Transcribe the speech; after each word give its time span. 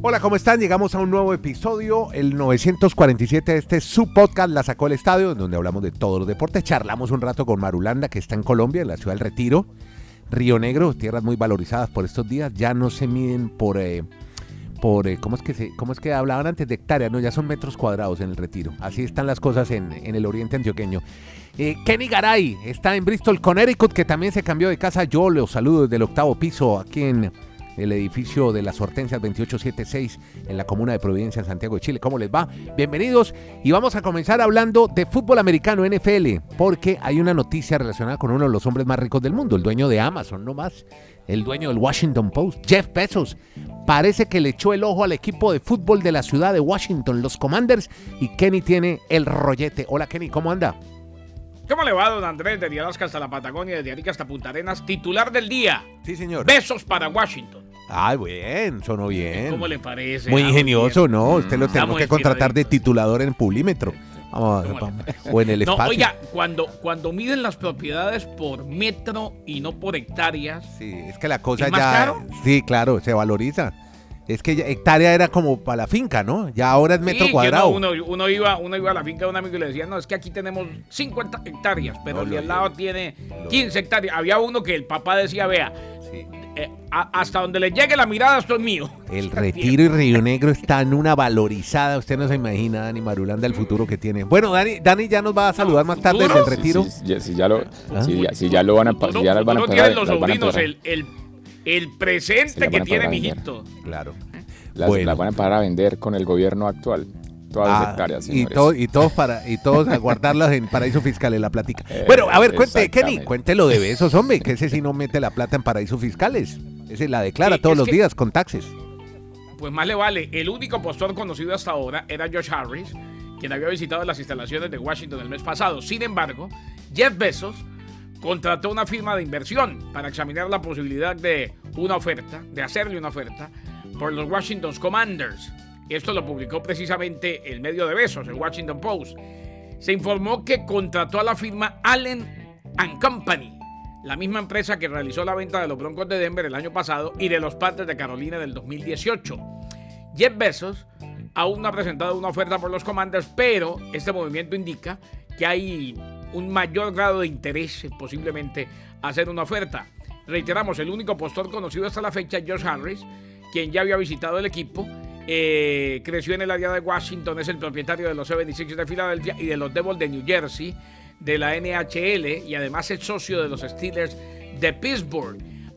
Hola, 0.00 0.20
¿cómo 0.20 0.36
están? 0.36 0.60
Llegamos 0.60 0.94
a 0.94 1.00
un 1.00 1.10
nuevo 1.10 1.34
episodio, 1.34 2.12
el 2.12 2.36
947 2.36 3.50
de 3.52 3.58
este 3.58 3.80
su 3.80 4.12
podcast 4.12 4.48
La 4.50 4.62
Sacó 4.62 4.86
el 4.86 4.92
Estadio, 4.92 5.34
donde 5.34 5.56
hablamos 5.56 5.82
de 5.82 5.90
todos 5.90 6.20
los 6.20 6.28
deportes. 6.28 6.62
Charlamos 6.62 7.10
un 7.10 7.20
rato 7.20 7.44
con 7.44 7.58
Marulanda, 7.58 8.08
que 8.08 8.20
está 8.20 8.36
en 8.36 8.44
Colombia, 8.44 8.82
en 8.82 8.88
la 8.88 8.96
ciudad 8.96 9.14
del 9.14 9.18
Retiro. 9.20 9.66
Río 10.30 10.60
Negro, 10.60 10.94
tierras 10.94 11.24
muy 11.24 11.34
valorizadas 11.34 11.90
por 11.90 12.04
estos 12.04 12.28
días, 12.28 12.52
ya 12.54 12.74
no 12.74 12.90
se 12.90 13.08
miden 13.08 13.48
por... 13.48 13.78
eh, 13.78 14.04
por 14.80 15.08
eh, 15.08 15.18
¿cómo, 15.20 15.34
es 15.34 15.42
que 15.42 15.54
se, 15.54 15.74
¿Cómo 15.74 15.92
es 15.92 15.98
que 15.98 16.14
hablaban 16.14 16.46
antes 16.46 16.68
de 16.68 16.76
hectáreas? 16.76 17.10
No, 17.10 17.18
ya 17.18 17.32
son 17.32 17.48
metros 17.48 17.76
cuadrados 17.76 18.20
en 18.20 18.30
el 18.30 18.36
retiro. 18.36 18.72
Así 18.78 19.02
están 19.02 19.26
las 19.26 19.40
cosas 19.40 19.72
en, 19.72 19.90
en 19.90 20.14
el 20.14 20.24
oriente 20.24 20.54
antioqueño. 20.54 21.02
Eh, 21.56 21.74
Kenny 21.84 22.06
Garay 22.06 22.56
está 22.64 22.94
en 22.94 23.04
Bristol, 23.04 23.40
Connecticut, 23.40 23.92
que 23.92 24.04
también 24.04 24.30
se 24.30 24.44
cambió 24.44 24.68
de 24.68 24.78
casa. 24.78 25.02
Yo 25.02 25.28
los 25.28 25.50
saludo 25.50 25.82
desde 25.82 25.96
el 25.96 26.02
octavo 26.02 26.36
piso 26.36 26.78
aquí 26.78 27.02
en 27.02 27.32
el 27.78 27.92
edificio 27.92 28.52
de 28.52 28.62
las 28.62 28.80
Hortensias 28.80 29.20
2876 29.20 30.18
en 30.48 30.56
la 30.56 30.64
comuna 30.64 30.92
de 30.92 30.98
Providencia, 30.98 31.40
en 31.40 31.46
Santiago 31.46 31.76
de 31.76 31.80
Chile. 31.80 32.00
¿Cómo 32.00 32.18
les 32.18 32.30
va? 32.30 32.48
Bienvenidos 32.76 33.34
y 33.62 33.70
vamos 33.70 33.94
a 33.94 34.02
comenzar 34.02 34.40
hablando 34.40 34.88
de 34.88 35.06
fútbol 35.06 35.38
americano 35.38 35.86
NFL, 35.86 36.54
porque 36.56 36.98
hay 37.00 37.20
una 37.20 37.34
noticia 37.34 37.78
relacionada 37.78 38.16
con 38.16 38.30
uno 38.30 38.44
de 38.44 38.50
los 38.50 38.66
hombres 38.66 38.86
más 38.86 38.98
ricos 38.98 39.22
del 39.22 39.32
mundo, 39.32 39.56
el 39.56 39.62
dueño 39.62 39.88
de 39.88 40.00
Amazon, 40.00 40.44
no 40.44 40.54
más, 40.54 40.86
el 41.26 41.44
dueño 41.44 41.68
del 41.68 41.78
Washington 41.78 42.30
Post, 42.30 42.64
Jeff 42.66 42.88
Bezos. 42.92 43.36
Parece 43.86 44.26
que 44.26 44.40
le 44.40 44.50
echó 44.50 44.72
el 44.72 44.84
ojo 44.84 45.04
al 45.04 45.12
equipo 45.12 45.52
de 45.52 45.60
fútbol 45.60 46.02
de 46.02 46.12
la 46.12 46.22
ciudad 46.22 46.52
de 46.52 46.60
Washington, 46.60 47.22
los 47.22 47.36
Commanders, 47.36 47.88
y 48.20 48.28
Kenny 48.36 48.60
tiene 48.60 49.00
el 49.08 49.26
rollete. 49.26 49.86
Hola 49.88 50.06
Kenny, 50.06 50.28
¿cómo 50.28 50.50
anda? 50.50 50.78
¿Cómo 51.68 51.82
le 51.82 51.92
va, 51.92 52.08
don 52.08 52.24
Andrés? 52.24 52.58
Desde 52.58 52.80
Alaska 52.80 53.04
hasta 53.04 53.20
la 53.20 53.28
Patagonia, 53.28 53.76
desde 53.76 53.92
Arica 53.92 54.10
hasta 54.10 54.26
Punta 54.26 54.48
Arenas. 54.48 54.86
Titular 54.86 55.30
del 55.30 55.50
día. 55.50 55.84
Sí, 56.02 56.16
señor. 56.16 56.46
Besos 56.46 56.82
para 56.82 57.10
Washington. 57.10 57.67
Ay, 57.88 58.16
bien, 58.18 58.82
sonó 58.84 59.08
bien. 59.08 59.50
¿Cómo 59.50 59.66
le 59.66 59.78
parece? 59.78 60.30
Muy 60.30 60.42
Ah, 60.42 60.48
ingenioso, 60.48 61.02
bien. 61.02 61.12
¿no? 61.12 61.30
Usted 61.36 61.58
lo 61.58 61.68
Mm, 61.68 61.72
tenemos 61.72 61.96
que 61.98 62.08
contratar 62.08 62.52
de 62.52 62.64
titulador 62.64 63.22
en 63.22 63.32
Pulímetro. 63.34 63.92
Vamos, 64.30 64.66
¿Cómo 64.66 64.74
le 64.74 64.80
vamos. 64.80 65.04
O 65.32 65.40
en 65.40 65.48
el 65.50 65.64
No, 65.64 65.72
espacio. 65.72 65.90
oiga, 65.90 66.14
cuando, 66.32 66.66
cuando 66.66 67.12
miden 67.12 67.42
las 67.42 67.56
propiedades 67.56 68.26
por 68.26 68.66
metro 68.66 69.32
y 69.46 69.60
no 69.60 69.72
por 69.72 69.96
hectáreas, 69.96 70.66
Sí, 70.78 70.92
es 70.94 71.16
que 71.18 71.28
la 71.28 71.40
cosa 71.40 71.64
¿Es 71.66 71.70
más 71.72 71.80
ya. 71.80 71.92
caro? 71.92 72.22
Sí, 72.44 72.60
claro, 72.62 73.00
se 73.00 73.14
valoriza. 73.14 73.72
Es 74.28 74.42
que 74.42 74.54
ya 74.54 74.66
hectárea 74.66 75.14
era 75.14 75.28
como 75.28 75.58
para 75.60 75.76
la 75.78 75.86
finca, 75.86 76.22
¿no? 76.22 76.50
Ya 76.50 76.70
ahora 76.70 76.96
es 76.96 77.00
metro 77.00 77.24
sí, 77.24 77.32
cuadrado. 77.32 77.68
Uno, 77.70 77.92
uno, 77.92 78.04
uno 78.06 78.28
iba, 78.28 78.58
uno 78.58 78.76
iba 78.76 78.90
a 78.90 78.94
la 78.94 79.02
finca 79.02 79.24
de 79.24 79.30
un 79.30 79.36
amigo 79.36 79.56
y 79.56 79.60
le 79.60 79.68
decía, 79.68 79.86
no, 79.86 79.96
es 79.96 80.06
que 80.06 80.14
aquí 80.14 80.30
tenemos 80.30 80.66
50 80.90 81.40
hectáreas, 81.46 81.96
pero 82.04 82.18
No, 82.18 82.22
el 82.24 82.28
de 82.30 82.38
al 82.40 82.48
lado 82.48 82.70
tiene 82.72 83.14
15 83.48 83.78
hectáreas. 83.78 84.14
Había 84.14 84.38
uno 84.38 84.62
que 84.62 84.74
el 84.74 84.84
papá 84.84 85.16
decía, 85.16 85.46
vea, 85.46 85.72
Sí. 86.12 86.26
Eh, 86.58 86.70
a- 86.90 87.10
hasta 87.20 87.40
donde 87.40 87.60
le 87.60 87.70
llegue 87.70 87.96
la 87.96 88.06
mirada, 88.06 88.38
esto 88.38 88.56
es 88.56 88.60
mío. 88.60 88.90
El 89.10 89.30
Retiro 89.32 89.82
y 89.84 89.88
Río 89.88 90.20
Negro 90.22 90.50
están 90.50 90.88
en 90.88 90.94
una 90.94 91.14
valorizada. 91.14 91.98
Usted 91.98 92.18
no 92.18 92.26
se 92.28 92.34
imagina, 92.34 92.80
Dani 92.82 93.00
Marulanda, 93.00 93.46
el 93.46 93.54
futuro 93.54 93.86
que 93.86 93.96
tiene. 93.98 94.24
Bueno, 94.24 94.50
Dani, 94.52 94.80
Dani 94.80 95.08
ya 95.08 95.22
nos 95.22 95.36
va 95.36 95.48
a 95.50 95.52
saludar 95.52 95.84
más 95.84 96.00
tarde 96.00 96.20
desde 96.26 96.38
el. 96.40 96.46
Retiro. 96.46 96.84
Si, 96.84 97.34
ya 97.34 97.48
lo, 97.48 97.62
¿Ah? 97.94 98.02
si, 98.32 98.48
ya, 98.48 98.62
lo 98.62 98.74
van 98.74 98.88
a, 98.88 98.92
pa- 98.94 99.06
si 99.06 99.12
Futuro- 99.12 99.24
ya 99.24 99.34
las 99.34 99.44
van 99.44 99.56
a 99.58 99.60
los 99.90 100.08
sobrinos 100.08 100.56
el, 100.56 100.78
el, 100.84 101.06
el 101.64 101.84
Se 101.84 101.96
presente 101.98 102.68
que 102.70 102.80
tiene 102.80 102.98
pagar 103.04 103.10
mi 103.10 103.20
bien. 103.20 103.34
hijito. 103.36 103.64
Claro. 103.84 104.14
las, 104.74 104.88
Bueno. 104.88 105.06
las 105.06 105.16
van 105.18 105.26
a 105.26 105.28
empezar 105.30 105.52
a 105.52 105.60
vender 105.60 105.98
con 105.98 106.14
el 106.14 106.24
gobierno 106.24 106.66
actual. 106.66 107.06
Todas 107.52 107.68
las 107.70 107.80
Ah, 107.88 107.90
hectáreas, 107.92 108.28
y, 108.28 108.44
todo, 108.46 108.74
y 108.74 108.88
todos 108.88 109.12
para 109.12 109.48
y 109.48 109.56
todos 109.62 109.88
a 109.88 109.96
guardarlas 109.96 110.52
en 110.52 110.68
paraíso 110.68 111.00
fiscales 111.00 111.40
la 111.40 111.48
platica. 111.50 111.82
Eh, 111.90 112.04
Bueno, 112.06 112.26
a 112.30 112.38
ver, 112.38 112.54
cuente, 112.54 112.74
Kenny, 112.74 112.84
exactamente. 112.86 113.24
cuente 113.24 113.54
lo 113.54 113.66
de 113.68 113.78
besos, 113.78 114.12
hombre, 114.14 114.40
que 114.40 114.52
ese 114.52 114.68
sí 114.68 114.82
no 114.82 114.92
mete 114.92 115.18
la 115.20 115.30
plata 115.30 115.56
en 115.56 115.62
paraísos 115.62 116.00
fiscales. 116.00 116.58
Ese 116.90 117.08
la 117.08 117.22
declara 117.22 117.56
Sí, 117.56 117.62
todos 117.62 117.76
los 117.78 117.86
que- 117.86 117.92
días 117.92 118.14
con 118.14 118.30
taxes. 118.32 118.64
Pues 119.58 119.72
más 119.72 119.86
le 119.86 119.94
vale. 119.94 120.28
El 120.32 120.48
único 120.50 120.80
postor 120.82 121.14
conocido 121.14 121.54
hasta 121.54 121.70
ahora 121.72 122.04
era 122.08 122.26
Josh 122.32 122.50
Harris, 122.52 122.92
quien 123.40 123.52
había 123.52 123.68
visitado 123.68 124.04
las 124.04 124.18
instalaciones 124.18 124.70
de 124.70 124.78
Washington 124.78 125.20
el 125.20 125.28
mes 125.28 125.42
pasado. 125.42 125.80
Sin 125.82 126.02
embargo, 126.02 126.48
Jeff 126.94 127.16
Bezos 127.16 127.56
contrató 128.20 128.70
una 128.70 128.84
firma 128.86 129.16
de 129.16 129.22
inversión 129.22 129.78
para 129.92 130.08
examinar 130.08 130.48
la 130.50 130.60
posibilidad 130.60 131.16
de 131.16 131.54
una 131.76 131.96
oferta, 131.96 132.42
de 132.52 132.62
hacerle 132.62 132.98
una 132.98 133.08
oferta 133.08 133.50
por 133.98 134.12
los 134.12 134.28
Washington 134.30 134.74
Commanders. 134.76 135.50
Esto 135.88 136.12
lo 136.12 136.24
publicó 136.24 136.62
precisamente 136.62 137.50
el 137.50 137.60
medio 137.60 137.86
de 137.86 137.94
Bezos, 137.94 138.28
el 138.28 138.34
Washington 138.34 138.80
Post. 138.80 139.16
Se 139.78 139.92
informó 139.92 140.44
que 140.44 140.66
contrató 140.66 141.20
a 141.20 141.24
la 141.24 141.34
firma 141.34 141.80
Allen 141.82 142.26
Company, 143.00 143.58
la 144.04 144.16
misma 144.16 144.40
empresa 144.40 144.78
que 144.78 144.88
realizó 144.88 145.24
la 145.24 145.34
venta 145.34 145.60
de 145.60 145.68
los 145.68 145.78
Broncos 145.78 146.08
de 146.08 146.18
Denver 146.18 146.44
el 146.44 146.54
año 146.54 146.72
pasado 146.72 147.12
y 147.18 147.28
de 147.28 147.40
los 147.40 147.54
Panthers 147.54 147.88
de 147.88 147.96
Carolina 147.96 148.38
del 148.38 148.54
2018. 148.54 149.38
Jeff 150.16 150.36
Bezos 150.36 150.86
aún 151.34 151.62
no 151.62 151.68
ha 151.68 151.72
presentado 151.72 152.18
una 152.18 152.28
oferta 152.28 152.58
por 152.58 152.70
los 152.70 152.84
Commanders, 152.84 153.32
pero 153.36 153.76
este 153.92 154.12
movimiento 154.12 154.56
indica 154.56 154.98
que 155.38 155.46
hay 155.46 155.94
un 156.32 156.50
mayor 156.50 156.92
grado 156.92 157.20
de 157.20 157.28
interés 157.28 157.84
en 157.84 157.96
posiblemente 157.96 158.68
hacer 159.00 159.28
una 159.28 159.42
oferta. 159.42 159.86
Reiteramos, 160.26 160.78
el 160.80 160.90
único 160.90 161.16
postor 161.16 161.50
conocido 161.50 161.86
hasta 161.86 162.02
la 162.02 162.12
fecha, 162.12 162.38
Josh 162.46 162.66
Harris, 162.66 163.00
quien 163.52 163.72
ya 163.72 163.80
había 163.80 163.96
visitado 163.96 164.38
el 164.38 164.46
equipo, 164.46 164.86
eh, 165.30 166.00
creció 166.02 166.32
en 166.32 166.40
el 166.40 166.50
área 166.50 166.72
de 166.72 166.80
Washington, 166.80 167.38
es 167.38 167.48
el 167.48 167.58
propietario 167.58 168.08
de 168.08 168.14
los 168.14 168.26
76 168.28 168.74
de 168.74 168.86
Filadelfia 168.86 169.36
y 169.38 169.44
de 169.44 169.58
los 169.58 169.74
Devils 169.74 169.98
de 169.98 170.08
New 170.08 170.24
Jersey, 170.24 170.74
de 171.20 171.36
la 171.36 171.54
NHL 171.54 172.48
y 172.48 172.54
además 172.54 172.90
es 172.90 173.00
socio 173.00 173.42
de 173.42 173.48
los 173.48 173.60
Steelers 173.60 174.16
de 174.58 174.72
Pittsburgh. 174.72 175.36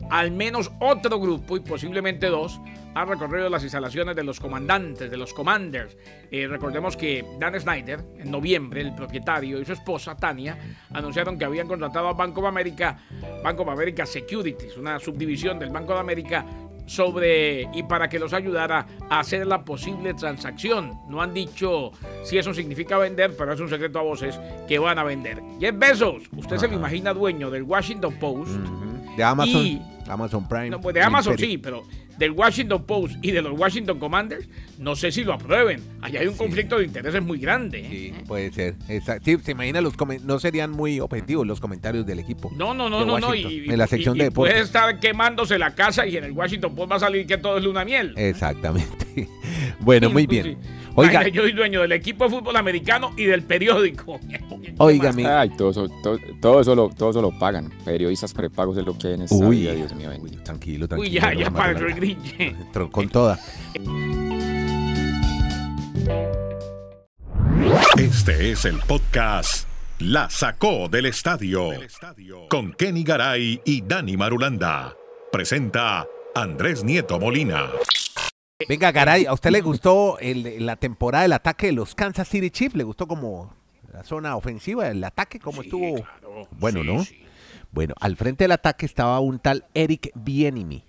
Al 0.09 0.31
menos 0.31 0.71
otro 0.79 1.19
grupo 1.19 1.57
y 1.57 1.59
posiblemente 1.59 2.27
dos 2.27 2.61
ha 2.95 3.03
recorrido 3.03 3.49
las 3.49 3.63
instalaciones 3.63 4.15
de 4.15 4.23
los 4.23 4.39
comandantes, 4.39 5.11
de 5.11 5.17
los 5.17 5.33
commanders. 5.33 5.97
Eh, 6.31 6.47
recordemos 6.47 6.95
que 6.95 7.25
Dan 7.37 7.59
Snyder, 7.59 7.99
en 8.19 8.31
noviembre, 8.31 8.79
el 8.79 8.95
propietario 8.95 9.59
y 9.59 9.65
su 9.65 9.73
esposa 9.73 10.15
Tania 10.15 10.57
anunciaron 10.91 11.37
que 11.37 11.43
habían 11.43 11.67
contratado 11.67 12.07
a 12.07 12.13
Bank 12.13 12.37
of 12.37 12.45
America, 12.45 12.99
Bank 13.43 13.59
of 13.59 13.67
America 13.67 14.05
Securities, 14.05 14.77
una 14.77 14.97
subdivisión 14.97 15.59
del 15.59 15.71
Banco 15.71 15.93
de 15.93 15.99
América 15.99 16.45
sobre 16.85 17.67
y 17.73 17.83
para 17.83 18.09
que 18.09 18.19
los 18.19 18.33
ayudara 18.33 18.85
a 19.09 19.19
hacer 19.19 19.45
la 19.47 19.63
posible 19.63 20.13
transacción. 20.13 20.99
No 21.09 21.21
han 21.21 21.33
dicho 21.33 21.91
si 22.23 22.37
eso 22.37 22.53
significa 22.53 22.97
vender, 22.97 23.35
pero 23.37 23.53
es 23.53 23.59
un 23.59 23.69
secreto 23.69 23.99
a 23.99 24.03
voces 24.03 24.39
que 24.67 24.79
van 24.79 24.99
a 24.99 25.03
vender. 25.03 25.41
Jeff 25.59 25.77
Bezos, 25.77 26.23
usted 26.35 26.57
se 26.57 26.67
lo 26.67 26.73
imagina 26.75 27.13
dueño 27.13 27.49
del 27.49 27.63
Washington 27.63 28.15
Post. 28.19 28.51
De 29.15 29.23
Amazon, 29.23 29.61
Y- 29.65 29.81
Amazon 30.09 30.47
Prime. 30.47 30.69
No, 30.69 30.81
pues 30.81 30.93
de 30.95 31.01
Amazon 31.01 31.37
sí, 31.37 31.57
pero 31.57 31.83
del 32.21 32.31
Washington 32.31 32.85
Post 32.85 33.15
y 33.23 33.31
de 33.31 33.41
los 33.41 33.57
Washington 33.59 33.97
Commanders, 33.99 34.47
no 34.77 34.95
sé 34.95 35.11
si 35.11 35.23
lo 35.23 35.33
aprueben. 35.33 35.81
Allá 36.01 36.19
hay 36.21 36.27
un 36.27 36.33
Sí. 36.33 36.37
conflicto 36.39 36.77
de 36.77 36.85
intereses 36.85 37.21
muy 37.23 37.39
grande. 37.39 37.79
¿eh? 37.79 37.87
Sí, 37.89 38.13
puede 38.27 38.51
ser. 38.53 38.75
Exacto. 38.87 39.23
Sí, 39.25 39.37
se 39.43 39.51
imagina 39.53 39.81
los 39.81 39.95
no 40.23 40.39
serían 40.39 40.69
muy 40.71 40.99
objetivos 40.99 41.45
los 41.47 41.59
comentarios 41.59 42.05
del 42.05 42.19
equipo. 42.19 42.51
No, 42.55 42.73
no, 42.73 42.89
no, 42.89 43.03
no, 43.05 43.19
no. 43.19 43.33
Y, 43.35 43.65
en 43.69 43.77
la 43.77 43.87
sección 43.87 44.15
y- 44.15 44.19
de 44.19 44.25
y 44.27 44.29
puede 44.29 44.53
deportes. 44.53 44.67
estar 44.67 44.99
quemándose 44.99 45.57
la 45.57 45.73
casa 45.73 46.05
y 46.05 46.15
en 46.15 46.23
el 46.23 46.31
Washington 46.31 46.75
Post 46.75 46.91
va 46.91 46.95
a 46.97 46.99
salir 46.99 47.25
que 47.25 47.37
todo 47.37 47.57
es 47.57 47.63
luna 47.63 47.83
miel. 47.83 48.13
Exactamente. 48.17 49.27
Bueno, 49.79 50.09
muy 50.11 50.27
bien. 50.27 50.43
Sí. 50.43 50.57
Oiga, 50.95 51.27
yo 51.27 51.43
soy 51.43 51.53
dueño 51.53 51.81
del 51.81 51.93
equipo 51.93 52.25
de 52.25 52.29
fútbol 52.31 52.55
americano 52.57 53.13
y 53.15 53.25
del 53.25 53.43
periódico. 53.43 54.19
oiga, 54.77 55.13
Ay, 55.39 55.49
todo 55.57 55.71
eso, 55.71 55.89
todo, 56.03 56.17
todo 56.41 56.61
eso 56.61 56.75
lo, 56.75 56.89
todo 56.89 57.11
eso 57.11 57.21
lo 57.21 57.37
pagan. 57.37 57.71
Periodistas 57.85 58.33
prepagos 58.33 58.77
es 58.77 58.85
lo 58.85 58.97
que 58.97 59.07
hay 59.09 59.13
en 59.13 59.21
esta 59.23 59.35
Uy, 59.35 59.61
vida, 59.61 59.73
Dios 59.73 59.93
mío. 59.95 60.09
uy, 60.19 60.31
tranquilo, 60.43 60.87
tranquilo. 60.87 61.09
Uy, 61.09 61.19
ya, 61.19 61.33
ya 61.33 61.49
para 61.49 61.71
el 61.71 62.17
con 62.91 63.09
toda. 63.09 63.39
Este 67.97 68.51
es 68.51 68.65
el 68.65 68.79
podcast 68.79 69.67
La 69.99 70.29
Sacó 70.29 70.89
del 70.89 71.05
Estadio 71.05 71.69
con 72.49 72.73
Kenny 72.73 73.03
Garay 73.03 73.61
y 73.63 73.81
Dani 73.81 74.17
Marulanda. 74.17 74.95
Presenta 75.31 76.05
Andrés 76.35 76.83
Nieto 76.83 77.19
Molina. 77.19 77.69
Venga, 78.67 78.91
Garay, 78.91 79.25
¿a 79.25 79.33
usted 79.33 79.51
le 79.51 79.61
gustó 79.61 80.17
el- 80.19 80.65
la 80.65 80.75
temporada 80.75 81.23
del 81.23 81.33
ataque 81.33 81.67
de 81.67 81.73
los 81.73 81.95
Kansas 81.95 82.27
City 82.27 82.49
Chiefs? 82.49 82.75
¿Le 82.75 82.83
gustó 82.83 83.07
como 83.07 83.53
la 83.93 84.03
zona 84.03 84.35
ofensiva, 84.35 84.87
el 84.87 85.03
ataque, 85.03 85.39
cómo 85.39 85.61
Sí, 85.61 85.67
estuvo? 85.67 85.95
claro, 85.95 86.47
Bueno, 86.59 86.81
sí, 86.81 86.87
¿no? 86.87 87.03
sí. 87.03 87.17
Bueno, 87.71 87.93
al 87.99 88.15
frente 88.17 88.43
del 88.43 88.51
ataque 88.51 88.85
estaba 88.85 89.19
un 89.19 89.39
tal 89.39 89.65
Eric 89.73 90.11
Bienimi. 90.15 90.83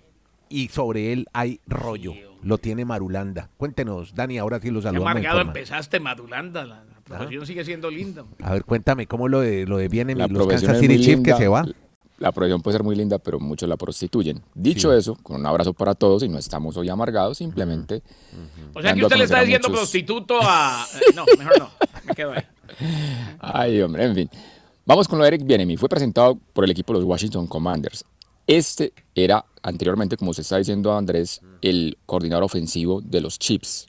Y 0.49 0.67
sobre 0.67 1.13
él 1.13 1.27
hay 1.33 1.59
rollo. 1.65 2.13
Lo 2.43 2.57
tiene 2.59 2.85
Marulanda. 2.85 3.49
Cuéntenos, 3.57 4.13
Dani, 4.13 4.37
ahora 4.37 4.59
sí 4.59 4.69
lo 4.69 4.79
Qué 4.79 4.83
saludamos. 4.83 5.09
amargado 5.11 5.41
empezaste, 5.41 5.99
Madulanda. 5.99 6.65
La, 6.65 6.83
la 6.83 6.99
profesión 7.03 7.45
sigue 7.47 7.63
siendo 7.65 7.89
linda. 7.89 8.23
A 8.41 8.53
ver, 8.53 8.63
cuéntame, 8.65 9.07
¿cómo 9.07 9.27
lo 9.29 9.39
de, 9.39 9.65
lo 9.65 9.77
de 9.77 9.87
Bienimi 9.87 10.27
los 10.27 10.45
Kansas 10.47 10.79
City 10.79 10.99
Chiefs 10.99 11.23
que 11.23 11.33
se 11.33 11.47
va? 11.47 11.65
La 12.19 12.31
profesión 12.31 12.61
puede 12.61 12.75
ser 12.77 12.83
muy 12.83 12.95
linda, 12.95 13.17
pero 13.19 13.39
muchos 13.39 13.67
la 13.67 13.75
prostituyen. 13.75 14.41
Dicho 14.53 14.91
Sí. 14.91 14.97
eso, 14.99 15.15
con 15.23 15.39
un 15.41 15.45
abrazo 15.45 15.73
para 15.73 15.95
todos 15.95 16.23
y 16.23 16.29
no 16.29 16.37
estamos 16.37 16.77
hoy 16.77 16.87
amargados, 16.89 17.37
simplemente. 17.39 18.01
O 18.73 18.81
sea 18.81 18.93
que 18.93 19.03
usted 19.03 19.17
le 19.17 19.23
está 19.25 19.41
diciendo 19.41 19.67
muchos- 19.69 19.81
prostituto 19.81 20.39
a. 20.41 20.85
eh, 20.95 21.13
No, 21.15 21.25
mejor 21.37 21.59
no. 21.59 21.69
Me 22.05 22.13
quedo 22.13 22.31
ahí. 22.33 22.43
Ay, 23.39 23.81
hombre, 23.81 24.05
en 24.05 24.15
fin. 24.15 24.29
Vamos 24.85 25.07
con 25.07 25.17
lo 25.17 25.23
de 25.25 25.29
Eric 25.29 25.45
Bienemi. 25.45 25.77
Fue 25.77 25.89
presentado 25.89 26.37
por 26.53 26.63
el 26.65 26.71
equipo 26.71 26.93
de 26.93 26.99
los 26.99 27.07
Washington 27.07 27.47
Commanders. 27.47 28.05
Este 28.47 28.93
era 29.15 29.45
anteriormente, 29.61 30.17
como 30.17 30.33
se 30.33 30.41
está 30.41 30.57
diciendo 30.57 30.95
Andrés, 30.95 31.41
el 31.61 31.97
coordinador 32.05 32.43
ofensivo 32.43 33.01
de 33.01 33.21
los 33.21 33.39
Chiefs. 33.39 33.87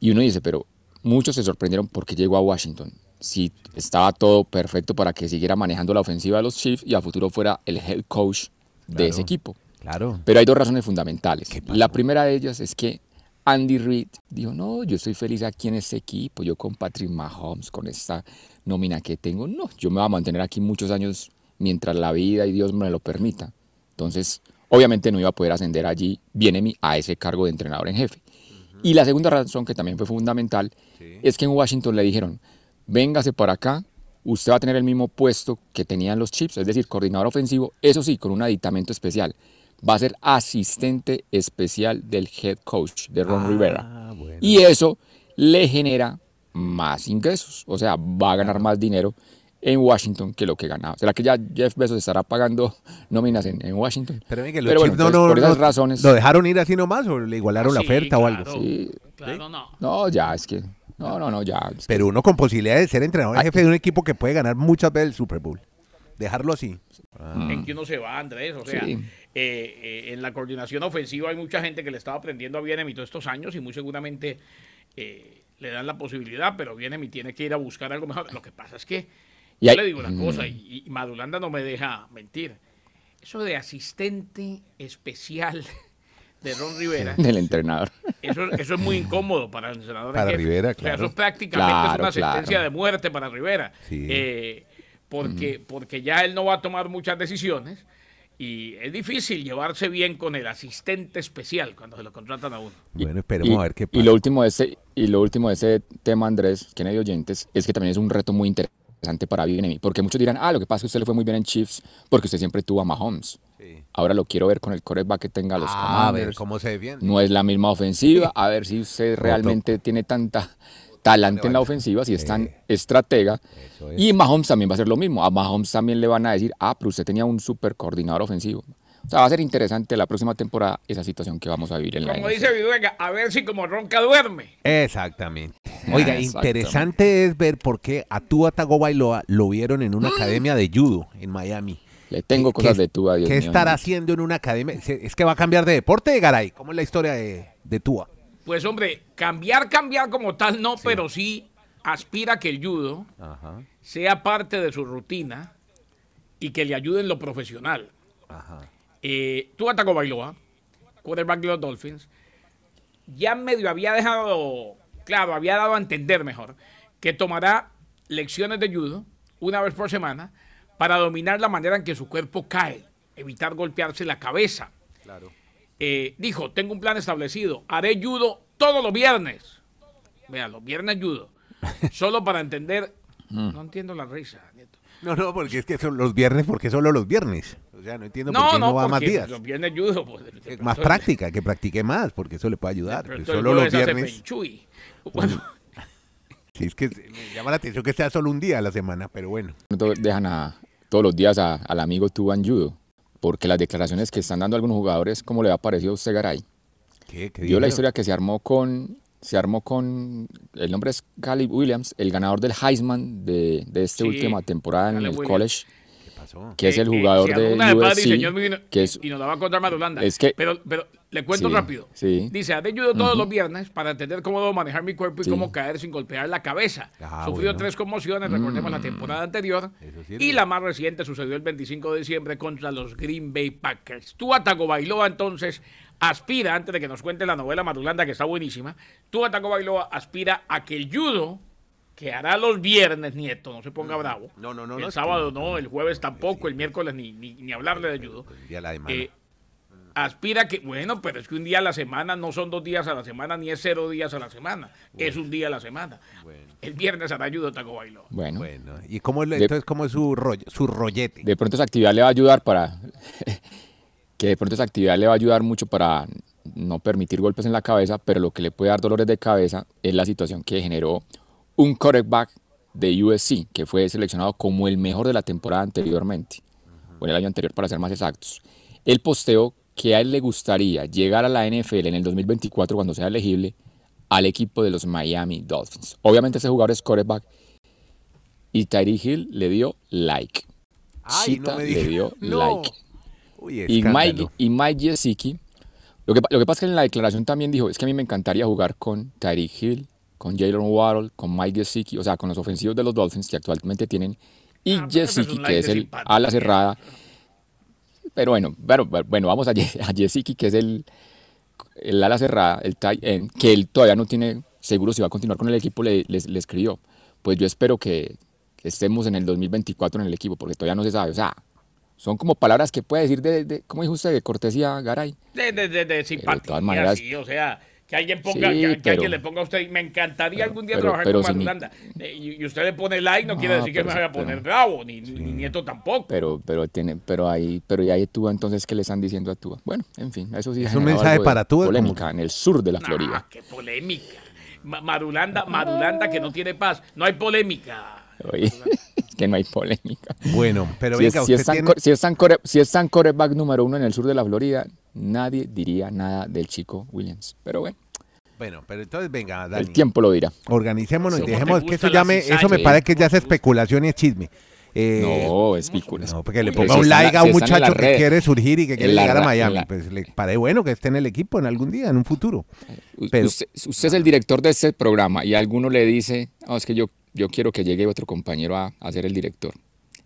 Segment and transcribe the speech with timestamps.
[0.00, 0.66] Y uno dice, pero
[1.02, 2.92] muchos se sorprendieron porque llegó a Washington.
[3.20, 7.00] Si estaba todo perfecto para que siguiera manejando la ofensiva de los Chiefs y a
[7.00, 8.46] futuro fuera el head coach
[8.86, 9.56] de ese equipo.
[9.80, 10.20] Claro.
[10.24, 11.48] Pero hay dos razones fundamentales.
[11.66, 13.00] La primera de ellas es que
[13.44, 17.70] Andy Reid dijo, no, yo estoy feliz aquí en este equipo, yo con Patrick Mahomes,
[17.70, 18.24] con esta
[18.66, 22.46] nómina que tengo, no, yo me voy a mantener aquí muchos años mientras la vida
[22.46, 23.52] y Dios me lo permita.
[23.90, 27.96] Entonces, obviamente no iba a poder ascender allí, viene a ese cargo de entrenador en
[27.96, 28.20] jefe.
[28.82, 30.70] Y la segunda razón, que también fue fundamental,
[31.00, 32.40] es que en Washington le dijeron,
[32.88, 33.84] véngase para acá,
[34.24, 37.72] usted va a tener el mismo puesto que tenían los Chiefs, es decir, coordinador ofensivo,
[37.80, 39.34] eso sí, con un aditamento especial.
[39.88, 44.12] Va a ser asistente especial del head coach de Ron Ah, Rivera.
[44.16, 44.38] bueno.
[44.40, 44.98] Y eso
[45.36, 46.18] le genera
[46.52, 49.14] más ingresos, o sea, va a ganar más dinero
[49.60, 50.96] en Washington que lo que ganaba.
[50.98, 52.74] ¿Será que ya Jeff Bezos estará pagando
[53.10, 54.22] nóminas en, en Washington?
[54.28, 56.02] Pero, los bueno, no, no, por esas no- razones...
[56.02, 58.44] ¿Lo dejaron ir así nomás o le igualaron la Sí, oferta o algo?
[58.44, 58.60] claro.
[58.62, 58.90] Sí.
[59.16, 59.68] Claro, no.
[59.80, 60.62] No, ya, es que...
[60.96, 61.58] No, no, no, ya.
[61.76, 64.14] es que- Pero uno con posibilidad de ser entrenador en jefe de un equipo que
[64.14, 65.60] puede ganar muchas veces el Super Bowl.
[66.18, 66.78] Dejarlo así.
[67.48, 68.54] en que uno se va, Andrés.
[68.56, 68.92] O sea, Sí.
[68.92, 68.98] eh,
[69.34, 73.08] eh, en la coordinación ofensiva hay mucha gente que le estaba aprendiendo a Bienemi todos
[73.08, 74.38] estos años y muy seguramente
[74.96, 78.32] eh, le dan la posibilidad, pero Bienemi tiene que ir a buscar algo mejor.
[78.34, 79.06] Lo que pasa es que
[79.60, 80.24] Y yo hay- le digo una Mm.
[80.24, 82.56] cosa y, y Madulanda no me deja mentir.
[83.22, 85.64] Eso de asistente especial
[86.42, 87.90] de Ron Rivera, del entrenador.
[88.22, 90.10] eso, eso es muy incómodo para el senador.
[90.10, 90.36] en Para jefe.
[90.42, 90.96] Rivera, O sea, claro.
[90.96, 92.64] eso es prácticamente es Claro, una sentencia claro.
[92.64, 93.72] de muerte para Rivera.
[93.88, 94.06] Sí.
[94.08, 94.66] Eh,
[95.08, 97.84] porque, porque ya él no va a tomar muchas decisiones
[98.36, 102.72] y es difícil llevarse bien con el asistente especial cuando se lo contratan a uno.
[102.92, 104.04] Bueno, esperemos y, a ver qué y pasa.
[104.04, 107.66] lo último de ese y lo último de ese tema Andrés que de oyentes es
[107.66, 108.77] que también es un reto muy interesante
[109.28, 111.24] para Bienemi porque muchos dirán ah lo que pasa es que usted le fue muy
[111.24, 113.82] bien en Chiefs porque usted siempre tuvo a Mahomes Sí.
[113.92, 116.68] ahora lo quiero ver con el quarterback que tenga los Ah, a ver cómo se
[116.70, 117.04] defiende.
[117.04, 118.30] no es la misma ofensiva.
[118.34, 120.48] A ver si usted realmente tiene tanta
[121.02, 123.40] talante en la ofensiva si es tan estratega.
[123.80, 123.98] Es.
[124.00, 125.24] y Mahomes también va a hacer lo mismo.
[125.24, 128.62] A Mahomes también le van a decir ah pero usted tenía un super coordinador ofensivo
[129.04, 131.96] o sea va a ser interesante la próxima temporada esa situación que vamos a vivir
[131.96, 134.56] en la Como dice Viduega, a ver si como ronca duerme.
[134.62, 135.57] Exactamente.
[135.94, 136.48] Oiga, Exactamente.
[136.60, 141.08] interesante es ver por qué a Tua Tagovailoa lo vieron en una academia de judo
[141.20, 141.78] en Miami.
[142.10, 143.46] Le tengo ¿Qué- cosas de Tua, Dios ¿Qué mío.
[143.46, 144.74] estará haciendo en una academia?
[144.86, 146.50] Es que va a cambiar de deporte, Garay.
[146.52, 148.08] ¿Cómo es la historia de, de Tua?
[148.44, 151.48] Pues hombre, cambiar, cambiar como tal no, pero sí
[151.84, 155.52] aspira a que el judo Ajá, sea parte de su rutina
[156.40, 157.90] y que le ayude en lo profesional.
[158.28, 158.70] ajá.
[159.02, 160.34] Eh, Tua Tagovailoa,
[161.02, 162.08] quarterback de los Dolphins,
[163.06, 164.76] ya medio había dejado,
[165.08, 166.54] claro, había dado a entender mejor,
[167.00, 167.70] que tomará
[168.08, 169.06] lecciones de judo
[169.40, 170.32] una vez por semana
[170.76, 172.84] para dominar la manera en que su cuerpo cae,
[173.16, 174.70] evitar golpearse la cabeza.
[175.02, 175.32] Claro.
[175.80, 179.62] Eh, dijo, tengo un plan establecido, haré judo todos los viernes.
[180.28, 181.30] Vean, los viernes judo.
[181.90, 182.92] Solo para entender,
[183.30, 184.78] no entiendo la risa, Nieto.
[185.00, 187.56] No, no, porque es que son los viernes, porque solo los viernes.
[187.78, 189.28] O sea, no entiendo por qué no, no, va más días.
[189.30, 190.04] los viernes judo.
[190.04, 193.04] Pues, Más práctica, que practique más, porque eso le puede ayudar.
[193.06, 194.22] pero solo los viernes.
[195.14, 195.40] Bueno,
[196.54, 199.06] Sí, es que me llama la atención que sea solo un día a la semana,
[199.08, 199.54] pero bueno.
[200.00, 200.56] Dejan a,
[200.88, 202.76] todos los días a- al amigo Tuban Judo.
[203.20, 206.42] Porque las declaraciones que están dando algunos jugadores, ¿cómo le ha parecido a usted, Garay?
[207.08, 208.96] ¿Qué, qué Vio la historia que se armó con.
[209.20, 210.28] Se armó con.
[210.54, 214.90] El nombre es Caleb Williams, el ganador del Heisman de, de esta Sí, última temporada
[214.90, 215.28] en Caleb el Williams.
[215.30, 215.72] college, ¿Qué
[216.32, 216.54] pasó?
[216.56, 218.68] que es el Eh, eh, jugador se armó de padre y USC, señor mío, y-
[218.70, 220.02] que es y nos la va a contar Madulanda.
[220.02, 221.88] Es que- pero, pero le cuento Sí, rápido.
[221.94, 222.28] sí.
[222.30, 225.30] Dice, haré judo todos los viernes para entender cómo debo manejar mi cuerpo y Sí.
[225.30, 226.90] cómo caer sin golpear la cabeza.
[227.00, 227.58] Ah, Sufrió bueno.
[227.58, 229.70] tres conmociones, recordemos la temporada anterior.
[230.18, 234.14] Y la más reciente sucedió el 25 de diciembre contra los Green Bay Packers.
[234.16, 235.62] Tua Tagovailoa entonces
[236.00, 238.76] aspira, antes de que nos cuente la novela Madulanda que está buenísima,
[239.10, 241.40] Tua Tagovailoa aspira a que el judo
[241.98, 244.30] que hará los viernes, nieto, no se ponga bravo.
[244.36, 247.52] No, no, no, El no, sábado no, el jueves tampoco, el miércoles ni, ni, ni
[247.52, 248.24] hablarle de judo.
[248.40, 248.94] El día de la semana.
[248.94, 249.10] Eh,
[249.94, 252.86] aspira que, bueno, pero es que un día a la semana no son dos días
[252.86, 255.58] a la semana ni es cero días a la semana, es un día a la
[255.58, 255.98] semana.
[256.62, 258.04] El viernes hará judo Taco Bailo.
[258.10, 261.24] Bueno, Bueno, ¿y cómo es, entonces cómo es su, rollo, su rollete?
[261.24, 262.78] de pronto esa actividad le va a ayudar para.
[264.18, 266.06] que de pronto esa actividad le va a ayudar mucho para
[266.54, 269.66] no permitir golpes en la cabeza, pero lo que le puede dar dolores de cabeza
[269.82, 271.02] es la situación que generó
[271.58, 272.30] un quarterback
[272.72, 276.40] de USC, que fue seleccionado como el mejor de la temporada anteriormente,
[277.00, 278.40] o en el año anterior para ser más exactos.
[278.84, 282.94] Él posteó que a él le gustaría llegar a la NFL en el 2024 cuando
[282.94, 283.54] sea elegible
[284.08, 285.96] al equipo de los Miami Dolphins.
[286.02, 287.24] Obviamente ese jugador es quarterback
[288.52, 290.42] y Tyree Hill le dio like.
[291.02, 292.38] Ay, no Chita me le dio No.
[292.38, 292.70] like.
[293.38, 295.38] Uy, Y Mike, y Mike Gesicki,
[296.06, 297.86] lo que, lo que pasa es que en la declaración también dijo, es que a
[297.86, 299.88] mí me encantaría jugar con Tyreek Hill,
[300.18, 303.36] con Jalen Waddle, con Mike Gesicki, o sea, con los ofensivos de los Dolphins que
[303.36, 304.16] actualmente tienen,
[304.64, 305.14] y Ah, pero es
[305.46, 306.76] que es el ala cerrada.
[308.14, 310.84] Pero bueno, bueno, bueno vamos a, a Gesicki, que es el,
[311.76, 315.10] el ala cerrada, el tight end, que él todavía no tiene seguro si va a
[315.10, 316.78] continuar con el equipo, le, le- le escribió.
[317.22, 318.16] Pues yo espero que
[318.62, 321.12] estemos en el 2024 en el equipo, porque todavía no se sabe.
[321.12, 321.34] O sea,
[321.96, 324.12] son como palabras que puede decir de, de ¿cómo dijo usted?
[324.12, 325.14] De cortesía, Garay.
[325.34, 328.68] De, de, de, de simpatía, todas maneras- sí, o sea, que alguien ponga, Sí, que,
[328.68, 331.22] que pero- alguien le ponga a usted, me encantaría pero- algún día pero- trabajar pero
[331.22, 331.70] con si ni- Marulanda.
[331.98, 334.12] Eh, y, y usted le pone like, no, quiere No, decir que me vaya a
[334.12, 336.06] sí, poner bravo, ni, ni Nieto tampoco.
[336.06, 339.36] Pero, pero tiene, pero ahí, pero y ahí Tua, entonces, ¿qué le están diciendo a
[339.36, 339.58] Tua?
[339.64, 340.62] Bueno, en fin, eso sí.
[340.64, 343.26] Es un mensaje para Tua, Polémica como- en el sur de la Nah, Florida.
[343.30, 344.04] qué polémica.
[344.64, 346.82] Ma- Marulanda, Marulanda que no tiene paz.
[346.94, 348.04] No hay polémica.
[348.30, 348.52] Oye,
[349.18, 350.16] que no hay polémica.
[350.32, 351.72] Bueno, pero si, venga, es, si, usted es tiene...
[351.76, 354.24] si es tan core- si es tan coreback número uno en el sur de la
[354.24, 357.36] Florida, nadie diría nada del chico Williams.
[357.42, 357.76] Pero bueno,
[358.38, 359.66] Bueno, pero entonces venga, Dani.
[359.66, 360.32] el tiempo lo dirá.
[360.48, 362.94] Organicémonos y ¿Cómo te dejemos que eso gustan ya las me, eso me parece que
[362.94, 364.30] ya es especulación y es chisme.
[364.74, 365.72] Eh, No, es.
[365.72, 368.60] No, porque le ponga si un like la- a un si muchacho que quiere surgir
[368.60, 369.54] y que quiere la llegar a Miami.
[369.56, 372.04] la- Pues le parece bueno que esté en el equipo en algún día, en un
[372.04, 372.44] futuro.
[373.10, 376.66] Pero- usted, usted es el director de este programa y alguno le dice, "Ah, es
[376.66, 379.54] que yo, yo quiero que llegue otro compañero a, a ser el director.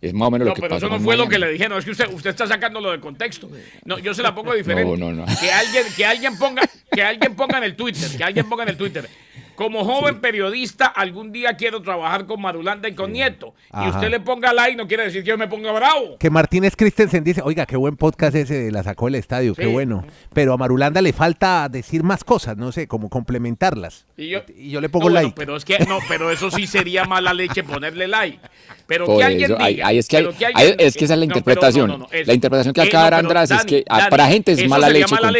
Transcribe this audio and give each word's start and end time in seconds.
Es 0.00 0.12
más 0.12 0.26
o 0.26 0.30
menos 0.32 0.46
No, 0.46 0.50
lo 0.50 0.54
que 0.56 0.62
pero 0.62 0.74
pasó 0.74 0.86
eso 0.86 0.96
no 0.98 1.00
fue 1.00 1.16
lo 1.16 1.28
que 1.28 1.38
le 1.38 1.48
dijeron. 1.52 1.78
Es 1.78 1.84
que 1.84 1.92
usted, 1.92 2.12
usted 2.12 2.30
está 2.30 2.44
sacándolo 2.48 2.90
de 2.90 2.98
contexto. 2.98 3.48
No, 3.84 4.00
yo 4.00 4.12
se 4.12 4.22
la 4.22 4.34
pongo 4.34 4.52
diferente. 4.52 4.98
No, 4.98 5.12
no, 5.12 5.12
no. 5.12 5.24
Que 5.40 5.52
alguien, 5.52 5.84
que 5.96 6.04
alguien 6.04 6.36
ponga, 6.36 6.62
que 6.90 7.02
alguien 7.02 7.36
ponga 7.36 7.58
en 7.58 7.64
el 7.64 7.76
Twitter, 7.76 8.10
que 8.16 8.24
alguien 8.24 8.48
ponga 8.48 8.64
en 8.64 8.70
el 8.70 8.76
Twitter. 8.76 9.08
Como 9.62 9.84
joven 9.84 10.20
periodista, 10.20 10.86
algún 10.86 11.30
día 11.30 11.54
quiero 11.56 11.80
trabajar 11.82 12.26
con 12.26 12.40
Marulanda 12.40 12.88
y 12.88 12.94
con 12.94 13.12
Nieto. 13.12 13.54
Y 13.72 13.88
usted 13.90 14.10
le 14.10 14.18
ponga 14.18 14.52
like, 14.52 14.76
no 14.76 14.88
quiere 14.88 15.04
decir 15.04 15.22
que 15.22 15.28
yo 15.30 15.38
me 15.38 15.46
ponga 15.46 15.70
bravo. 15.70 16.18
Que 16.18 16.30
Martínez 16.30 16.74
Christensen 16.76 17.22
dice, 17.22 17.42
oiga, 17.44 17.64
qué 17.64 17.76
buen 17.76 17.96
podcast 17.96 18.34
ese, 18.34 18.72
la 18.72 18.82
sacó 18.82 19.04
del 19.06 19.14
estadio, 19.16 19.54
qué 19.54 19.66
bueno. 19.66 20.04
Pero 20.34 20.52
a 20.52 20.56
Marulanda 20.56 21.00
le 21.00 21.12
falta 21.12 21.68
decir 21.68 22.02
más 22.02 22.24
cosas, 22.24 22.56
no 22.56 22.72
sé, 22.72 22.88
como 22.88 23.08
complementarlas. 23.08 24.06
Y 24.16 24.30
yo, 24.30 24.40
Y 24.56 24.70
yo 24.70 24.80
le 24.80 24.88
pongo 24.88 25.06
No, 25.08 25.12
bueno, 25.12 25.26
like. 25.28 25.36
pero 25.36 25.56
es 25.56 25.64
que 25.64 25.78
no, 25.86 25.98
pero 26.08 26.30
eso 26.32 26.50
sí 26.50 26.66
sería 26.66 27.04
mala 27.04 27.32
leche 27.32 27.62
ponerle 27.62 28.08
like. 28.08 28.38
Pero 28.86 29.06
Por 29.06 29.18
que 29.18 29.24
alguien 29.24 29.44
eso, 29.52 29.54
diga, 29.64 29.86
ahí 29.86 29.98
es 29.98 30.08
que 30.08 30.16
hay- 30.18 30.26
alguien- 30.54 30.76
es 30.78 30.96
que 30.96 31.04
esa 31.04 31.14
es 31.14 31.18
la 31.20 31.24
interpretación. 31.24 31.88
no, 31.88 31.98
no, 31.98 32.04
no, 32.06 32.12
es- 32.12 32.26
La 32.26 32.34
interpretación 32.34 32.74
que 32.74 32.80
eh, 32.82 32.88
acaba 32.88 33.10
de 33.10 33.16
András 33.16 33.50
es 33.52 33.64
que, 33.64 33.84
Dani, 33.88 34.10
para 34.10 34.26
gente 34.26 34.52
es 34.52 34.68
mala 34.68 34.88
leche 34.88 35.14
mala. 35.14 35.32